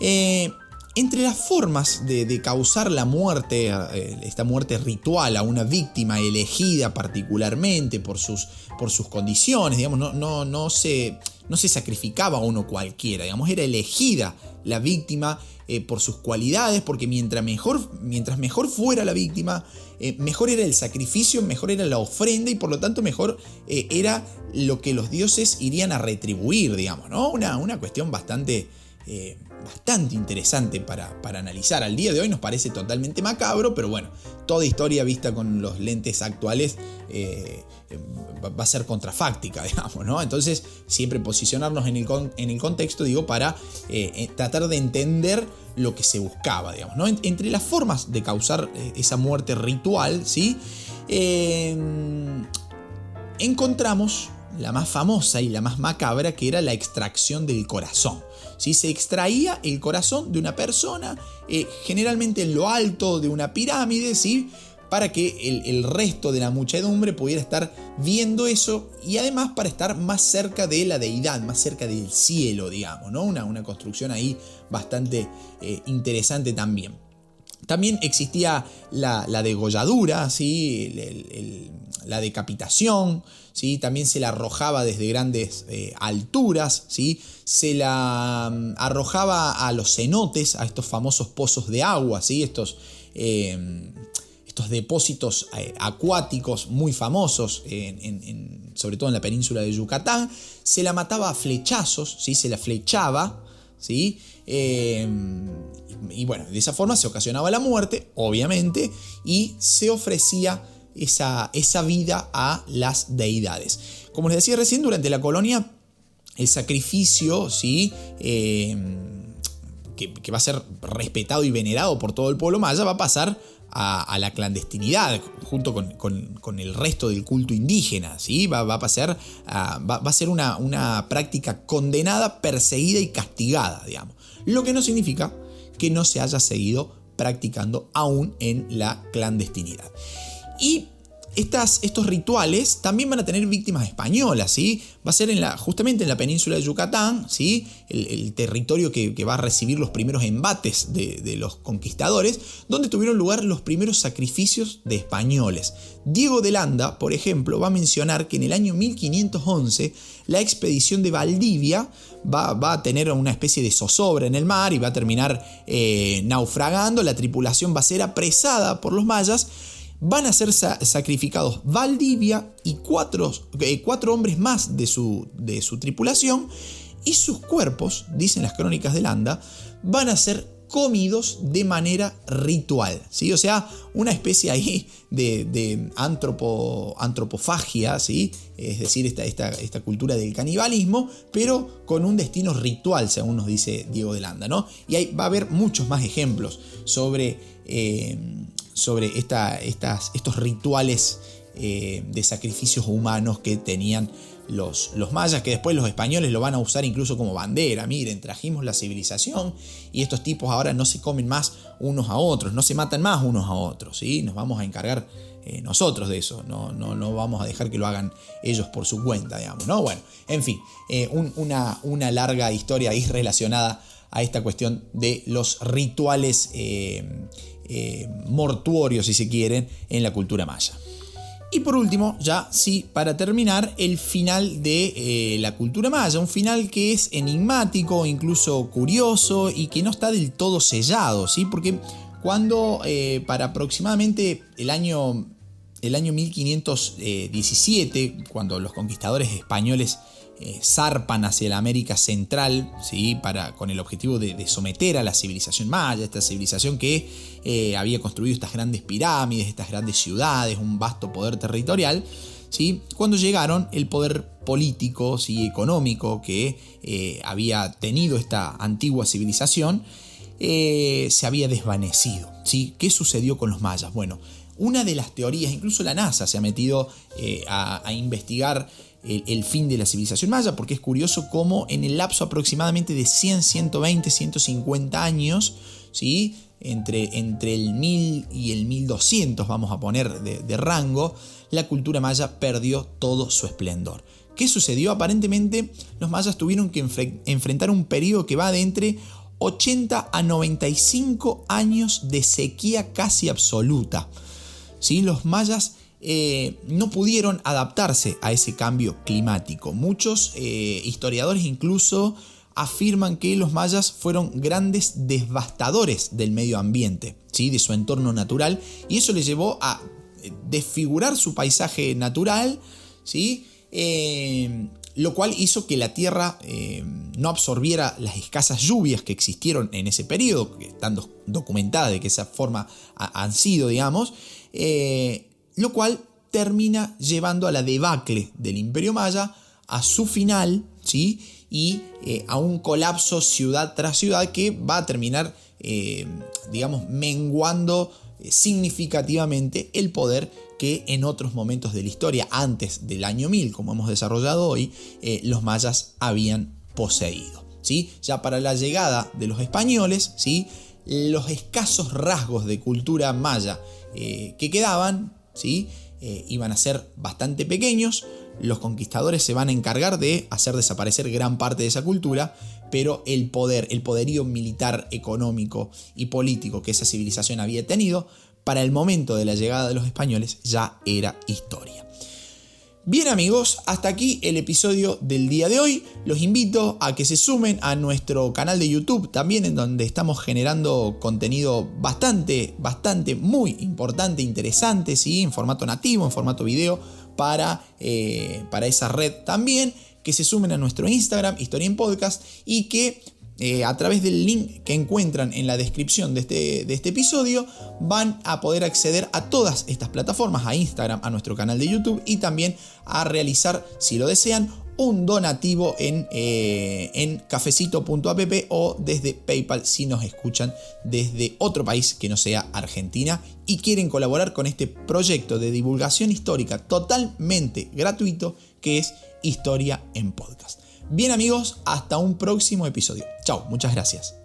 Eh, 0.00 0.52
entre 0.98 1.22
las 1.22 1.36
formas 1.36 2.06
de, 2.06 2.40
causar 2.42 2.90
la 2.90 3.04
muerte, 3.04 3.68
eh, 3.68 4.18
esta 4.22 4.42
muerte 4.42 4.78
ritual 4.78 5.36
a 5.36 5.42
una 5.42 5.62
víctima 5.62 6.18
elegida 6.18 6.92
particularmente 6.92 8.00
por 8.00 8.18
sus, 8.18 8.48
por 8.78 8.90
sus 8.90 9.06
condiciones, 9.06 9.76
digamos, 9.76 9.98
no, 9.98 10.12
no, 10.12 10.44
no, 10.44 10.70
se, 10.70 11.16
no 11.48 11.56
se 11.56 11.68
sacrificaba 11.68 12.38
a 12.38 12.40
uno 12.40 12.66
cualquiera, 12.66 13.24
digamos, 13.24 13.48
era 13.48 13.62
elegida 13.62 14.34
la 14.64 14.80
víctima 14.80 15.38
eh, 15.68 15.80
por 15.80 16.00
sus 16.00 16.16
cualidades, 16.16 16.82
porque 16.82 17.06
mientras 17.06 17.44
mejor, 17.44 18.00
mientras 18.02 18.36
mejor 18.38 18.68
fuera 18.68 19.04
la 19.04 19.12
víctima, 19.12 19.64
eh, 20.00 20.16
mejor 20.18 20.50
era 20.50 20.64
el 20.64 20.74
sacrificio, 20.74 21.42
mejor 21.42 21.70
era 21.70 21.86
la 21.86 21.98
ofrenda 21.98 22.50
y 22.50 22.56
por 22.56 22.70
lo 22.70 22.80
tanto 22.80 23.02
mejor 23.02 23.38
era 23.68 24.26
lo 24.52 24.80
que 24.80 24.94
los 24.94 25.10
dioses 25.10 25.58
irían 25.60 25.92
a 25.92 25.98
retribuir, 25.98 26.74
digamos, 26.74 27.08
¿no? 27.08 27.28
Una, 27.30 27.56
una 27.56 27.78
cuestión 27.78 28.10
bastante 28.10 28.66
bastante 29.64 30.14
interesante 30.14 30.80
para, 30.80 31.14
analizar. 31.22 31.82
Al 31.82 31.96
día 31.96 32.12
de 32.12 32.20
hoy 32.20 32.28
nos 32.28 32.40
parece 32.40 32.70
totalmente 32.70 33.22
macabro, 33.22 33.74
pero 33.74 33.88
bueno, 33.88 34.08
toda 34.46 34.64
historia 34.64 35.04
vista 35.04 35.34
con 35.34 35.60
los 35.60 35.78
lentes 35.78 36.22
actuales 36.22 36.76
eh, 37.10 37.64
va 38.42 38.62
a 38.62 38.66
ser 38.66 38.86
contrafáctica, 38.86 39.62
digamos, 39.64 40.04
¿no? 40.04 40.20
Entonces, 40.22 40.62
siempre 40.86 41.20
posicionarnos 41.20 41.86
en 41.86 41.96
el, 41.96 42.06
en 42.36 42.50
el 42.50 42.60
contexto, 42.60 43.04
digo, 43.04 43.26
para 43.26 43.56
eh, 43.88 44.12
eh, 44.14 44.28
tratar 44.34 44.68
de 44.68 44.76
entender 44.76 45.46
lo 45.76 45.94
que 45.94 46.02
se 46.02 46.18
buscaba, 46.18 46.72
digamos, 46.72 46.96
¿no? 46.96 47.06
Entre 47.06 47.50
las 47.50 47.62
formas 47.62 48.10
de 48.10 48.22
causar 48.22 48.68
esa 48.96 49.16
muerte 49.16 49.54
ritual, 49.54 50.26
¿sí? 50.26 50.56
encontramos 53.38 54.30
la 54.58 54.72
más 54.72 54.88
famosa 54.88 55.40
y 55.40 55.48
la 55.48 55.60
más 55.60 55.78
macabra, 55.78 56.32
que 56.32 56.48
era 56.48 56.60
la 56.60 56.72
extracción 56.72 57.46
del 57.46 57.66
corazón. 57.66 58.22
Si 58.58 58.74
Se 58.74 58.90
extraía 58.90 59.58
el 59.62 59.80
corazón 59.80 60.30
de 60.30 60.38
una 60.38 60.54
persona, 60.54 61.16
eh, 61.48 61.66
generalmente 61.84 62.42
en 62.42 62.54
lo 62.54 62.68
alto 62.68 63.20
de 63.20 63.28
una 63.28 63.54
pirámide, 63.54 64.14
¿sí? 64.14 64.50
para 64.90 65.12
que 65.12 65.62
el, 65.66 65.84
resto 65.84 66.32
de 66.32 66.40
la 66.40 66.50
muchedumbre 66.50 67.12
pudiera 67.12 67.40
estar 67.40 67.72
viendo 67.98 68.46
eso 68.46 68.88
y 69.04 69.18
además 69.18 69.50
para 69.54 69.68
estar 69.68 69.96
más 69.96 70.22
cerca 70.22 70.66
de 70.66 70.86
la 70.86 70.98
deidad, 70.98 71.40
más 71.42 71.58
cerca 71.60 71.86
del 71.86 72.10
cielo, 72.10 72.70
digamos, 72.70 73.12
¿no? 73.12 73.22
Una, 73.22 73.44
una 73.44 73.62
construcción 73.62 74.10
ahí 74.10 74.36
bastante 74.70 75.28
eh, 75.60 75.82
interesante 75.86 76.52
también. 76.52 77.07
También 77.68 77.98
existía 78.00 78.64
la, 78.90 79.42
degolladura, 79.42 80.30
¿sí? 80.30 80.90
la 82.06 82.18
decapitación, 82.18 83.22
¿sí? 83.52 83.76
también 83.76 84.06
se 84.06 84.20
la 84.20 84.30
arrojaba 84.30 84.84
desde 84.84 85.06
grandes 85.06 85.66
eh, 85.68 85.92
alturas, 86.00 86.84
¿sí? 86.88 87.20
se 87.44 87.74
la 87.74 88.50
mm, 88.50 88.74
arrojaba 88.78 89.68
a 89.68 89.72
los 89.72 89.94
cenotes, 89.94 90.56
a 90.56 90.64
estos 90.64 90.86
famosos 90.86 91.28
pozos 91.28 91.68
de 91.68 91.82
agua, 91.82 92.22
¿sí? 92.22 92.42
estos, 92.42 92.78
em, 93.12 93.92
estos 94.46 94.70
depósitos 94.70 95.48
eh, 95.58 95.74
acuáticos 95.78 96.68
muy 96.68 96.94
famosos, 96.94 97.64
sobre 98.72 98.96
todo 98.96 99.10
en 99.10 99.14
la 99.14 99.20
península 99.20 99.60
de 99.60 99.74
Yucatán, 99.74 100.30
se 100.62 100.82
la 100.82 100.94
mataba 100.94 101.28
a 101.28 101.34
flechazos, 101.34 102.16
¿sí? 102.18 102.34
se 102.34 102.48
la 102.48 102.56
flechaba, 102.56 103.44
¿sí? 103.78 104.20
Em, 104.50 105.46
y 106.10 106.24
bueno, 106.24 106.46
de 106.46 106.58
esa 106.58 106.72
forma 106.72 106.96
se 106.96 107.06
ocasionaba 107.06 107.50
la 107.50 107.58
muerte, 107.58 108.10
obviamente, 108.14 108.90
y 109.24 109.54
se 109.58 109.90
ofrecía 109.90 110.62
esa, 110.94 111.50
esa 111.52 111.82
vida 111.82 112.30
a 112.32 112.64
las 112.66 113.16
deidades. 113.16 113.78
Como 114.12 114.30
les 114.30 114.36
decía 114.36 114.56
recién, 114.56 114.80
durante 114.80 115.10
la 115.10 115.20
colonia, 115.20 115.70
el 116.36 116.48
sacrificio, 116.48 117.50
¿sí? 117.50 117.92
Em, 118.20 119.34
que, 119.96 120.32
va 120.32 120.38
a 120.38 120.40
ser 120.40 120.62
respetado 120.80 121.44
y 121.44 121.50
venerado 121.50 121.98
por 121.98 122.12
todo 122.12 122.30
el 122.30 122.36
pueblo 122.36 122.58
maya, 122.58 122.84
va 122.84 122.92
a 122.92 122.96
pasar 122.96 123.38
a, 123.70 124.18
la 124.18 124.32
clandestinidad 124.32 125.20
junto 125.44 125.74
con, 125.74 126.58
el 126.58 126.74
resto 126.74 127.08
del 127.08 127.24
culto 127.24 127.54
indígena. 127.54 128.18
¿sí? 128.18 128.46
Va, 128.46 128.62
va 128.62 128.74
a 128.74 128.78
pasar 128.78 129.16
va, 129.48 129.96
a 129.96 130.12
ser 130.12 130.28
una, 130.28 130.56
una 130.56 131.06
práctica 131.08 131.64
condenada, 131.64 132.40
perseguida 132.40 133.00
y 133.00 133.08
castigada, 133.08 133.82
digamos. 133.86 134.14
Lo 134.44 134.62
que 134.62 134.72
no 134.72 134.82
significa 134.82 135.32
que 135.78 135.90
no 135.90 136.04
se 136.04 136.20
haya 136.20 136.40
seguido 136.40 136.92
practicando 137.16 137.90
aún 137.94 138.34
en 138.40 138.66
la 138.70 139.02
clandestinidad. 139.12 139.90
Y 140.60 140.88
estos 141.38 142.06
rituales 142.06 142.80
también 142.82 143.08
van 143.10 143.20
a 143.20 143.24
tener 143.24 143.46
víctimas 143.46 143.86
españolas, 143.86 144.50
¿sí? 144.50 144.82
Va 145.06 145.10
a 145.10 145.12
ser 145.12 145.30
en 145.30 145.40
la, 145.40 145.56
justamente 145.56 146.02
en 146.02 146.08
la 146.08 146.16
península 146.16 146.56
de 146.56 146.62
Yucatán, 146.62 147.26
¿sí? 147.28 147.66
El, 147.88 148.32
territorio 148.32 148.90
que, 148.92 149.24
va 149.24 149.34
a 149.34 149.38
recibir 149.38 149.78
los 149.78 149.90
primeros 149.90 150.24
embates 150.24 150.92
de, 150.92 151.36
los 151.36 151.56
conquistadores, 151.56 152.40
donde 152.68 152.88
tuvieron 152.88 153.16
lugar 153.16 153.44
los 153.44 153.60
primeros 153.60 153.98
sacrificios 153.98 154.80
de 154.84 154.96
españoles. 154.96 155.74
Diego 156.04 156.40
de 156.40 156.50
Landa, 156.50 156.98
por 156.98 157.12
ejemplo, 157.12 157.60
va 157.60 157.68
a 157.68 157.70
mencionar 157.70 158.28
que 158.28 158.36
en 158.36 158.44
el 158.44 158.52
año 158.52 158.74
1511 158.74 159.92
la 160.26 160.40
expedición 160.40 161.02
de 161.02 161.10
Valdivia 161.10 161.88
va, 162.26 162.72
a 162.72 162.82
tener 162.82 163.12
una 163.12 163.30
especie 163.30 163.62
de 163.62 163.70
zozobra 163.70 164.26
en 164.26 164.34
el 164.34 164.44
mar 164.44 164.72
y 164.72 164.78
va 164.78 164.88
a 164.88 164.92
terminar 164.92 165.44
eh, 165.66 166.22
naufragando, 166.24 167.02
la 167.02 167.14
tripulación 167.14 167.74
va 167.74 167.80
a 167.80 167.84
ser 167.84 168.02
apresada 168.02 168.80
por 168.80 168.92
los 168.92 169.04
mayas, 169.04 169.48
van 170.00 170.26
a 170.26 170.32
ser 170.32 170.52
sacrificados 170.52 171.60
Valdivia 171.64 172.52
y 172.64 172.74
cuatro, 172.74 173.32
eh, 173.60 173.82
cuatro 173.82 174.14
hombres 174.14 174.38
más 174.38 174.76
de 174.76 174.86
su, 174.86 175.28
de 175.36 175.62
su, 175.62 175.78
tripulación 175.78 176.48
y 177.04 177.14
sus 177.14 177.38
cuerpos, 177.38 178.06
dicen 178.14 178.42
las 178.42 178.54
crónicas 178.54 178.94
de 178.94 179.00
Landa, 179.00 179.40
van 179.82 180.08
a 180.08 180.16
ser 180.16 180.58
comidos 180.68 181.38
de 181.42 181.64
manera 181.64 182.14
ritual, 182.26 183.00
¿sí? 183.08 183.32
O 183.32 183.38
sea, 183.38 183.66
una 183.94 184.12
especie 184.12 184.50
ahí 184.50 184.86
de, 185.10 185.90
antropofagia, 185.96 187.98
¿sí? 187.98 188.32
Es 188.56 188.78
decir, 188.78 189.06
esta, 189.06 189.24
esta, 189.24 189.48
esta, 189.48 189.80
cultura 189.80 190.16
del 190.16 190.34
canibalismo, 190.34 191.08
pero 191.32 191.86
con 191.86 192.04
un 192.04 192.18
destino 192.18 192.52
ritual, 192.52 193.08
según 193.08 193.36
nos 193.36 193.46
dice 193.46 193.86
Diego 193.90 194.12
de 194.12 194.20
Landa, 194.20 194.46
¿no? 194.46 194.66
Y 194.86 194.96
ahí 194.96 195.14
va 195.18 195.24
a 195.24 195.28
haber 195.28 195.50
muchos 195.50 195.88
más 195.88 196.04
ejemplos 196.04 196.60
sobre 196.84 197.40
eh, 197.64 198.18
sobre 198.78 199.18
esta, 199.18 199.58
estas, 199.60 200.10
estos 200.14 200.36
rituales 200.36 201.20
eh, 201.54 202.04
de 202.06 202.22
sacrificios 202.22 202.86
humanos 202.86 203.40
que 203.40 203.56
tenían 203.56 204.10
los, 204.48 204.92
los 204.94 205.12
mayas, 205.12 205.42
que 205.42 205.50
después 205.50 205.74
los 205.76 205.86
españoles 205.86 206.30
lo 206.30 206.40
van 206.40 206.54
a 206.54 206.58
usar 206.58 206.84
incluso 206.84 207.18
como 207.18 207.34
bandera. 207.34 207.86
Miren, 207.86 208.20
trajimos 208.20 208.64
la 208.64 208.72
civilización 208.72 209.54
y 209.92 210.02
estos 210.02 210.22
tipos 210.22 210.50
ahora 210.50 210.72
no 210.72 210.84
se 210.84 211.00
comen 211.00 211.26
más 211.26 211.54
unos 211.80 212.08
a 212.08 212.16
otros, 212.16 212.52
no 212.52 212.62
se 212.62 212.74
matan 212.74 213.02
más 213.02 213.24
unos 213.24 213.46
a 213.46 213.52
otros, 213.52 213.98
¿sí? 213.98 214.22
Nos 214.22 214.34
vamos 214.34 214.60
a 214.60 214.64
encargar 214.64 215.06
eh, 215.44 215.60
nosotros 215.60 216.08
de 216.08 216.18
eso, 216.18 216.44
no, 216.46 216.72
no, 216.72 216.94
no, 216.94 217.12
vamos 217.14 217.42
a 217.42 217.44
dejar 217.44 217.70
que 217.70 217.78
lo 217.78 217.86
hagan 217.86 218.12
ellos 218.42 218.68
por 218.68 218.86
su 218.86 219.02
cuenta, 219.02 219.38
digamos, 219.38 219.66
¿no? 219.66 219.82
Bueno, 219.82 220.00
en 220.28 220.42
fin, 220.42 220.58
eh, 220.88 221.08
una, 221.12 221.78
una, 221.82 222.10
larga 222.10 222.52
historia 222.52 222.90
ahí 222.90 223.04
relacionada 223.06 223.82
a 224.10 224.22
esta 224.22 224.42
cuestión 224.42 224.84
de 224.92 225.22
los 225.26 225.58
rituales 225.60 226.50
mortuorios, 228.26 229.06
si 229.06 229.14
se 229.14 229.28
quieren, 229.28 229.68
en 229.88 230.02
la 230.02 230.12
cultura 230.12 230.46
maya. 230.46 230.74
Y 231.50 231.60
por 231.60 231.76
último, 231.76 232.18
ya 232.20 232.46
sí, 232.50 232.84
para 232.92 233.16
terminar, 233.16 233.72
el 233.78 233.96
final 233.96 234.62
de 234.62 235.38
la 235.40 235.56
cultura 235.56 235.88
maya, 235.88 236.18
un 236.18 236.28
final 236.28 236.68
que 236.70 236.92
es 236.92 237.08
enigmático, 237.12 238.04
incluso 238.04 238.68
curioso 238.70 239.50
y 239.50 239.68
que 239.68 239.82
no 239.82 239.90
está 239.90 240.10
del 240.10 240.32
todo 240.32 240.60
sellado, 240.60 241.26
¿sí? 241.26 241.46
Porque 241.46 241.78
cuando 242.22 242.82
para 243.26 243.46
aproximadamente 243.46 244.42
el 244.58 244.70
año 244.70 245.26
el 245.80 245.94
año 245.94 246.12
1517, 246.12 248.24
cuando 248.30 248.60
los 248.60 248.72
conquistadores 248.72 249.32
españoles 249.32 249.98
eh, 250.40 250.60
zarpan 250.62 251.24
hacia 251.24 251.48
la 251.48 251.58
América 251.58 251.96
Central, 251.96 252.70
¿sí? 252.80 253.16
Para, 253.20 253.56
con 253.56 253.70
el 253.70 253.80
objetivo 253.80 254.20
de, 254.20 254.46
someter 254.46 254.96
a 254.96 255.02
la 255.02 255.12
civilización 255.12 255.68
maya, 255.68 256.04
esta 256.04 256.20
civilización 256.20 256.78
que 256.78 257.10
eh, 257.44 257.76
había 257.76 257.98
construido 257.98 258.34
estas 258.34 258.52
grandes 258.52 258.82
pirámides, 258.82 259.48
estas 259.48 259.68
grandes 259.68 259.96
ciudades, 259.96 260.56
un 260.56 260.78
vasto 260.78 261.12
poder 261.12 261.38
territorial. 261.38 262.04
¿sí? 262.50 262.82
Cuando 262.96 263.16
llegaron, 263.16 263.68
el 263.72 263.88
poder 263.88 264.28
político 264.46 265.18
y 265.26 265.44
económico 265.44 266.22
que 266.22 266.56
eh, 266.84 267.20
había 267.24 267.72
tenido 267.72 268.16
esta 268.16 268.54
antigua 268.60 269.06
civilización 269.06 269.82
se 270.38 271.26
había 271.26 271.48
desvanecido. 271.48 272.30
¿sí? 272.44 272.74
¿Qué 272.78 272.90
sucedió 272.90 273.38
con 273.38 273.50
los 273.50 273.60
mayas? 273.60 273.92
Bueno, 273.92 274.20
una 274.56 274.84
de 274.84 274.94
las 274.94 275.12
teorías, 275.16 275.52
incluso 275.52 275.82
la 275.82 275.94
NASA 275.94 276.28
se 276.28 276.38
ha 276.38 276.40
metido 276.40 276.88
a, 277.48 277.92
investigar 277.92 278.68
el, 279.04 279.44
fin 279.44 279.68
de 279.68 279.78
la 279.78 279.86
civilización 279.86 280.30
maya, 280.30 280.56
porque 280.56 280.74
es 280.74 280.80
curioso 280.80 281.28
cómo 281.30 281.66
en 281.68 281.84
el 281.84 281.96
lapso 281.96 282.24
aproximadamente 282.24 282.94
de 282.94 283.06
100, 283.06 283.42
120, 283.42 284.10
150 284.10 285.04
años, 285.04 285.54
¿sí? 285.92 286.36
entre, 286.60 287.18
entre 287.18 287.54
el 287.54 287.74
1000 287.74 288.26
y 288.32 288.52
el 288.52 288.64
1200, 288.64 289.46
vamos 289.46 289.70
a 289.70 289.80
poner 289.80 290.20
de, 290.22 290.56
rango, 290.56 291.14
la 291.50 291.68
cultura 291.68 292.00
maya 292.00 292.38
perdió 292.40 292.84
todo 292.98 293.30
su 293.30 293.46
esplendor. 293.46 294.04
¿Qué 294.36 294.48
sucedió? 294.48 294.92
Aparentemente 294.92 295.72
los 295.98 296.10
mayas 296.10 296.36
tuvieron 296.36 296.70
que 296.70 296.80
enfrentar 297.26 297.70
un 297.70 297.84
periodo 297.84 298.26
que 298.26 298.36
va 298.36 298.52
de 298.52 298.60
entre 298.60 298.98
80 299.38 300.10
a 300.12 300.22
95 300.22 301.44
años 301.48 302.08
de 302.08 302.22
sequía 302.22 302.92
casi 302.92 303.28
absoluta. 303.28 304.08
Los 305.02 305.24
mayas 305.24 305.74
eh, 306.00 306.60
no 306.68 306.90
pudieron 306.90 307.40
adaptarse 307.42 308.18
a 308.22 308.30
ese 308.30 308.54
cambio 308.54 308.96
climático. 309.04 309.72
Muchos 309.72 310.32
eh, 310.36 310.80
historiadores 310.84 311.44
incluso 311.44 312.14
afirman 312.54 313.16
que 313.16 313.34
los 313.34 313.52
mayas 313.52 313.90
fueron 313.90 314.30
grandes 314.40 315.08
devastadores 315.08 316.16
del 316.16 316.30
medio 316.30 316.58
ambiente, 316.58 317.16
¿sí? 317.32 317.50
de 317.50 317.58
su 317.58 317.72
entorno 317.72 318.12
natural, 318.12 318.60
y 318.88 318.98
eso 318.98 319.12
les 319.12 319.26
llevó 319.26 319.58
a 319.60 319.80
eh, 320.22 320.32
desfigurar 320.48 321.16
su 321.16 321.34
paisaje 321.34 321.94
natural, 321.96 322.60
¿sí? 323.02 323.46
lo 324.94 325.14
cual 325.14 325.34
hizo 325.36 325.66
que 325.66 325.76
la 325.76 325.92
tierra 325.92 326.38
no 327.18 327.28
absorbiera 327.28 327.94
las 327.98 328.16
escasas 328.16 328.62
lluvias 328.62 329.02
que 329.02 329.12
existieron 329.12 329.68
en 329.72 329.86
ese 329.86 330.04
periodo, 330.04 330.56
que 330.56 330.68
están 330.68 330.98
documentadas 331.26 331.90
de 331.90 332.00
que 332.00 332.06
esa 332.06 332.24
forma 332.24 332.66
han 332.96 333.34
sido, 333.34 333.68
digamos, 333.68 334.14
lo 335.58 335.72
cual 335.72 336.00
termina 336.30 336.96
llevando 336.98 337.46
a 337.46 337.52
la 337.52 337.62
debacle 337.62 338.30
del 338.38 338.58
imperio 338.58 338.92
maya, 338.92 339.34
a 339.66 339.82
su 339.82 340.06
final, 340.06 340.64
¿sí? 340.82 341.20
y 341.50 341.82
eh, 342.04 342.24
a 342.28 342.38
un 342.38 342.58
colapso 342.58 343.20
ciudad 343.20 343.74
tras 343.74 343.98
ciudad 343.98 344.30
que 344.32 344.50
va 344.50 344.78
a 344.78 344.86
terminar, 344.86 345.34
eh, 345.60 346.06
digamos, 346.52 346.88
menguando 346.88 347.92
significativamente 348.28 349.70
el 349.72 349.90
poder 349.90 350.30
que 350.58 350.84
en 350.88 351.04
otros 351.04 351.34
momentos 351.34 351.72
de 351.72 351.82
la 351.82 351.88
historia, 351.88 352.28
antes 352.30 352.86
del 352.86 353.04
año 353.04 353.28
1000, 353.28 353.52
como 353.52 353.72
hemos 353.72 353.88
desarrollado 353.88 354.48
hoy, 354.48 354.72
los 355.22 355.42
mayas 355.42 355.94
habían 356.00 356.58
poseído. 356.74 357.44
¿sí? 357.62 357.90
Ya 358.02 358.22
para 358.22 358.40
la 358.40 358.54
llegada 358.54 359.10
de 359.14 359.26
los 359.26 359.40
españoles, 359.40 360.14
¿sí? 360.16 360.48
los 360.86 361.30
escasos 361.30 361.92
rasgos 361.92 362.46
de 362.46 362.60
cultura 362.60 363.12
maya 363.12 363.60
eh, 363.94 364.34
que 364.38 364.50
quedaban, 364.50 365.12
Eh, 366.00 366.24
iban 366.28 366.52
a 366.52 366.56
ser 366.56 366.88
bastante 366.96 367.44
pequeños, 367.44 368.06
los 368.40 368.60
conquistadores 368.60 369.22
se 369.22 369.34
van 369.34 369.48
a 369.48 369.52
encargar 369.52 369.98
de 369.98 370.28
hacer 370.30 370.54
desaparecer 370.54 371.10
gran 371.10 371.38
parte 371.38 371.64
de 371.64 371.68
esa 371.68 371.82
cultura, 371.82 372.36
pero 372.70 373.02
el 373.04 373.30
poder, 373.30 373.66
el 373.70 373.82
poderío 373.82 374.24
militar, 374.24 374.86
económico 374.92 375.70
y 375.96 376.06
político 376.06 376.62
que 376.62 376.70
esa 376.70 376.84
civilización 376.84 377.40
había 377.40 377.66
tenido, 377.66 378.06
para 378.44 378.62
el 378.62 378.70
momento 378.70 379.16
de 379.16 379.24
la 379.24 379.34
llegada 379.34 379.68
de 379.68 379.74
los 379.74 379.86
españoles 379.86 380.38
ya 380.44 380.78
era 380.86 381.18
historia. 381.26 381.77
Bien 382.90 383.08
amigos, 383.08 383.58
hasta 383.66 383.88
aquí 383.88 384.18
el 384.22 384.38
episodio 384.38 384.96
del 385.02 385.28
día 385.28 385.50
de 385.50 385.60
hoy. 385.60 385.84
Los 386.06 386.22
invito 386.22 386.78
a 386.80 386.94
que 386.94 387.04
se 387.04 387.18
sumen 387.18 387.58
a 387.60 387.76
nuestro 387.76 388.32
canal 388.32 388.58
de 388.58 388.66
YouTube 388.66 389.12
también 389.12 389.44
en 389.44 389.54
donde 389.54 389.84
estamos 389.84 390.18
generando 390.22 390.96
contenido 390.98 391.68
bastante, 391.82 392.54
bastante, 392.56 393.14
muy 393.14 393.58
importante, 393.60 394.22
interesante, 394.22 394.96
¿sí? 394.96 395.20
en 395.20 395.32
formato 395.32 395.66
nativo, 395.66 396.06
en 396.06 396.10
formato 396.10 396.44
video 396.44 396.80
para, 397.14 397.62
eh, 397.78 398.42
para 398.50 398.66
esa 398.66 398.88
red 398.88 399.12
también. 399.26 399.74
Que 400.02 400.14
se 400.14 400.24
sumen 400.24 400.52
a 400.52 400.56
nuestro 400.56 400.88
Instagram, 400.88 401.36
Historia 401.38 401.66
en 401.66 401.76
Podcast, 401.76 402.24
y 402.46 402.70
que 402.70 403.02
eh, 403.38 403.64
a 403.64 403.76
través 403.76 404.02
del 404.02 404.26
link 404.26 404.62
que 404.64 404.74
encuentran 404.74 405.32
en 405.32 405.46
la 405.46 405.56
descripción 405.56 406.14
de 406.14 406.20
este, 406.20 406.64
de 406.64 406.74
este 406.74 406.88
episodio, 406.88 407.46
van 407.80 408.18
a 408.24 408.40
poder 408.40 408.64
acceder 408.64 409.08
a 409.12 409.30
todas 409.30 409.64
estas 409.68 409.88
plataformas, 409.90 410.46
a 410.46 410.54
Instagram, 410.54 411.00
a 411.02 411.10
nuestro 411.10 411.36
canal 411.36 411.58
de 411.58 411.68
YouTube 411.68 412.02
y 412.04 412.16
también 412.16 412.56
a 412.84 413.04
realizar, 413.04 413.64
si 413.78 413.98
lo 413.98 414.06
desean, 414.06 414.52
un 414.78 415.06
donativo 415.06 415.74
en, 415.78 416.06
eh, 416.12 416.90
en 416.94 417.18
cafecito.app 417.28 418.32
o 418.48 418.76
desde 418.78 419.12
PayPal 419.12 419.66
si 419.66 419.86
nos 419.86 420.04
escuchan 420.04 420.54
desde 420.84 421.34
otro 421.38 421.64
país 421.64 421.94
que 421.94 422.08
no 422.08 422.16
sea 422.16 422.46
Argentina 422.52 423.20
y 423.44 423.58
quieren 423.58 423.88
colaborar 423.88 424.32
con 424.32 424.46
este 424.46 424.68
proyecto 424.68 425.38
de 425.40 425.50
divulgación 425.50 426.12
histórica 426.12 426.58
totalmente 426.58 427.68
gratuito 427.72 428.36
que 428.60 428.78
es 428.78 428.94
Historia 429.22 429.82
en 429.94 430.12
Podcast. 430.12 430.67
Bien 430.90 431.12
amigos, 431.12 431.60
hasta 431.64 431.98
un 431.98 432.16
próximo 432.16 432.66
episodio. 432.66 433.04
Chao, 433.24 433.44
muchas 433.50 433.74
gracias. 433.74 434.17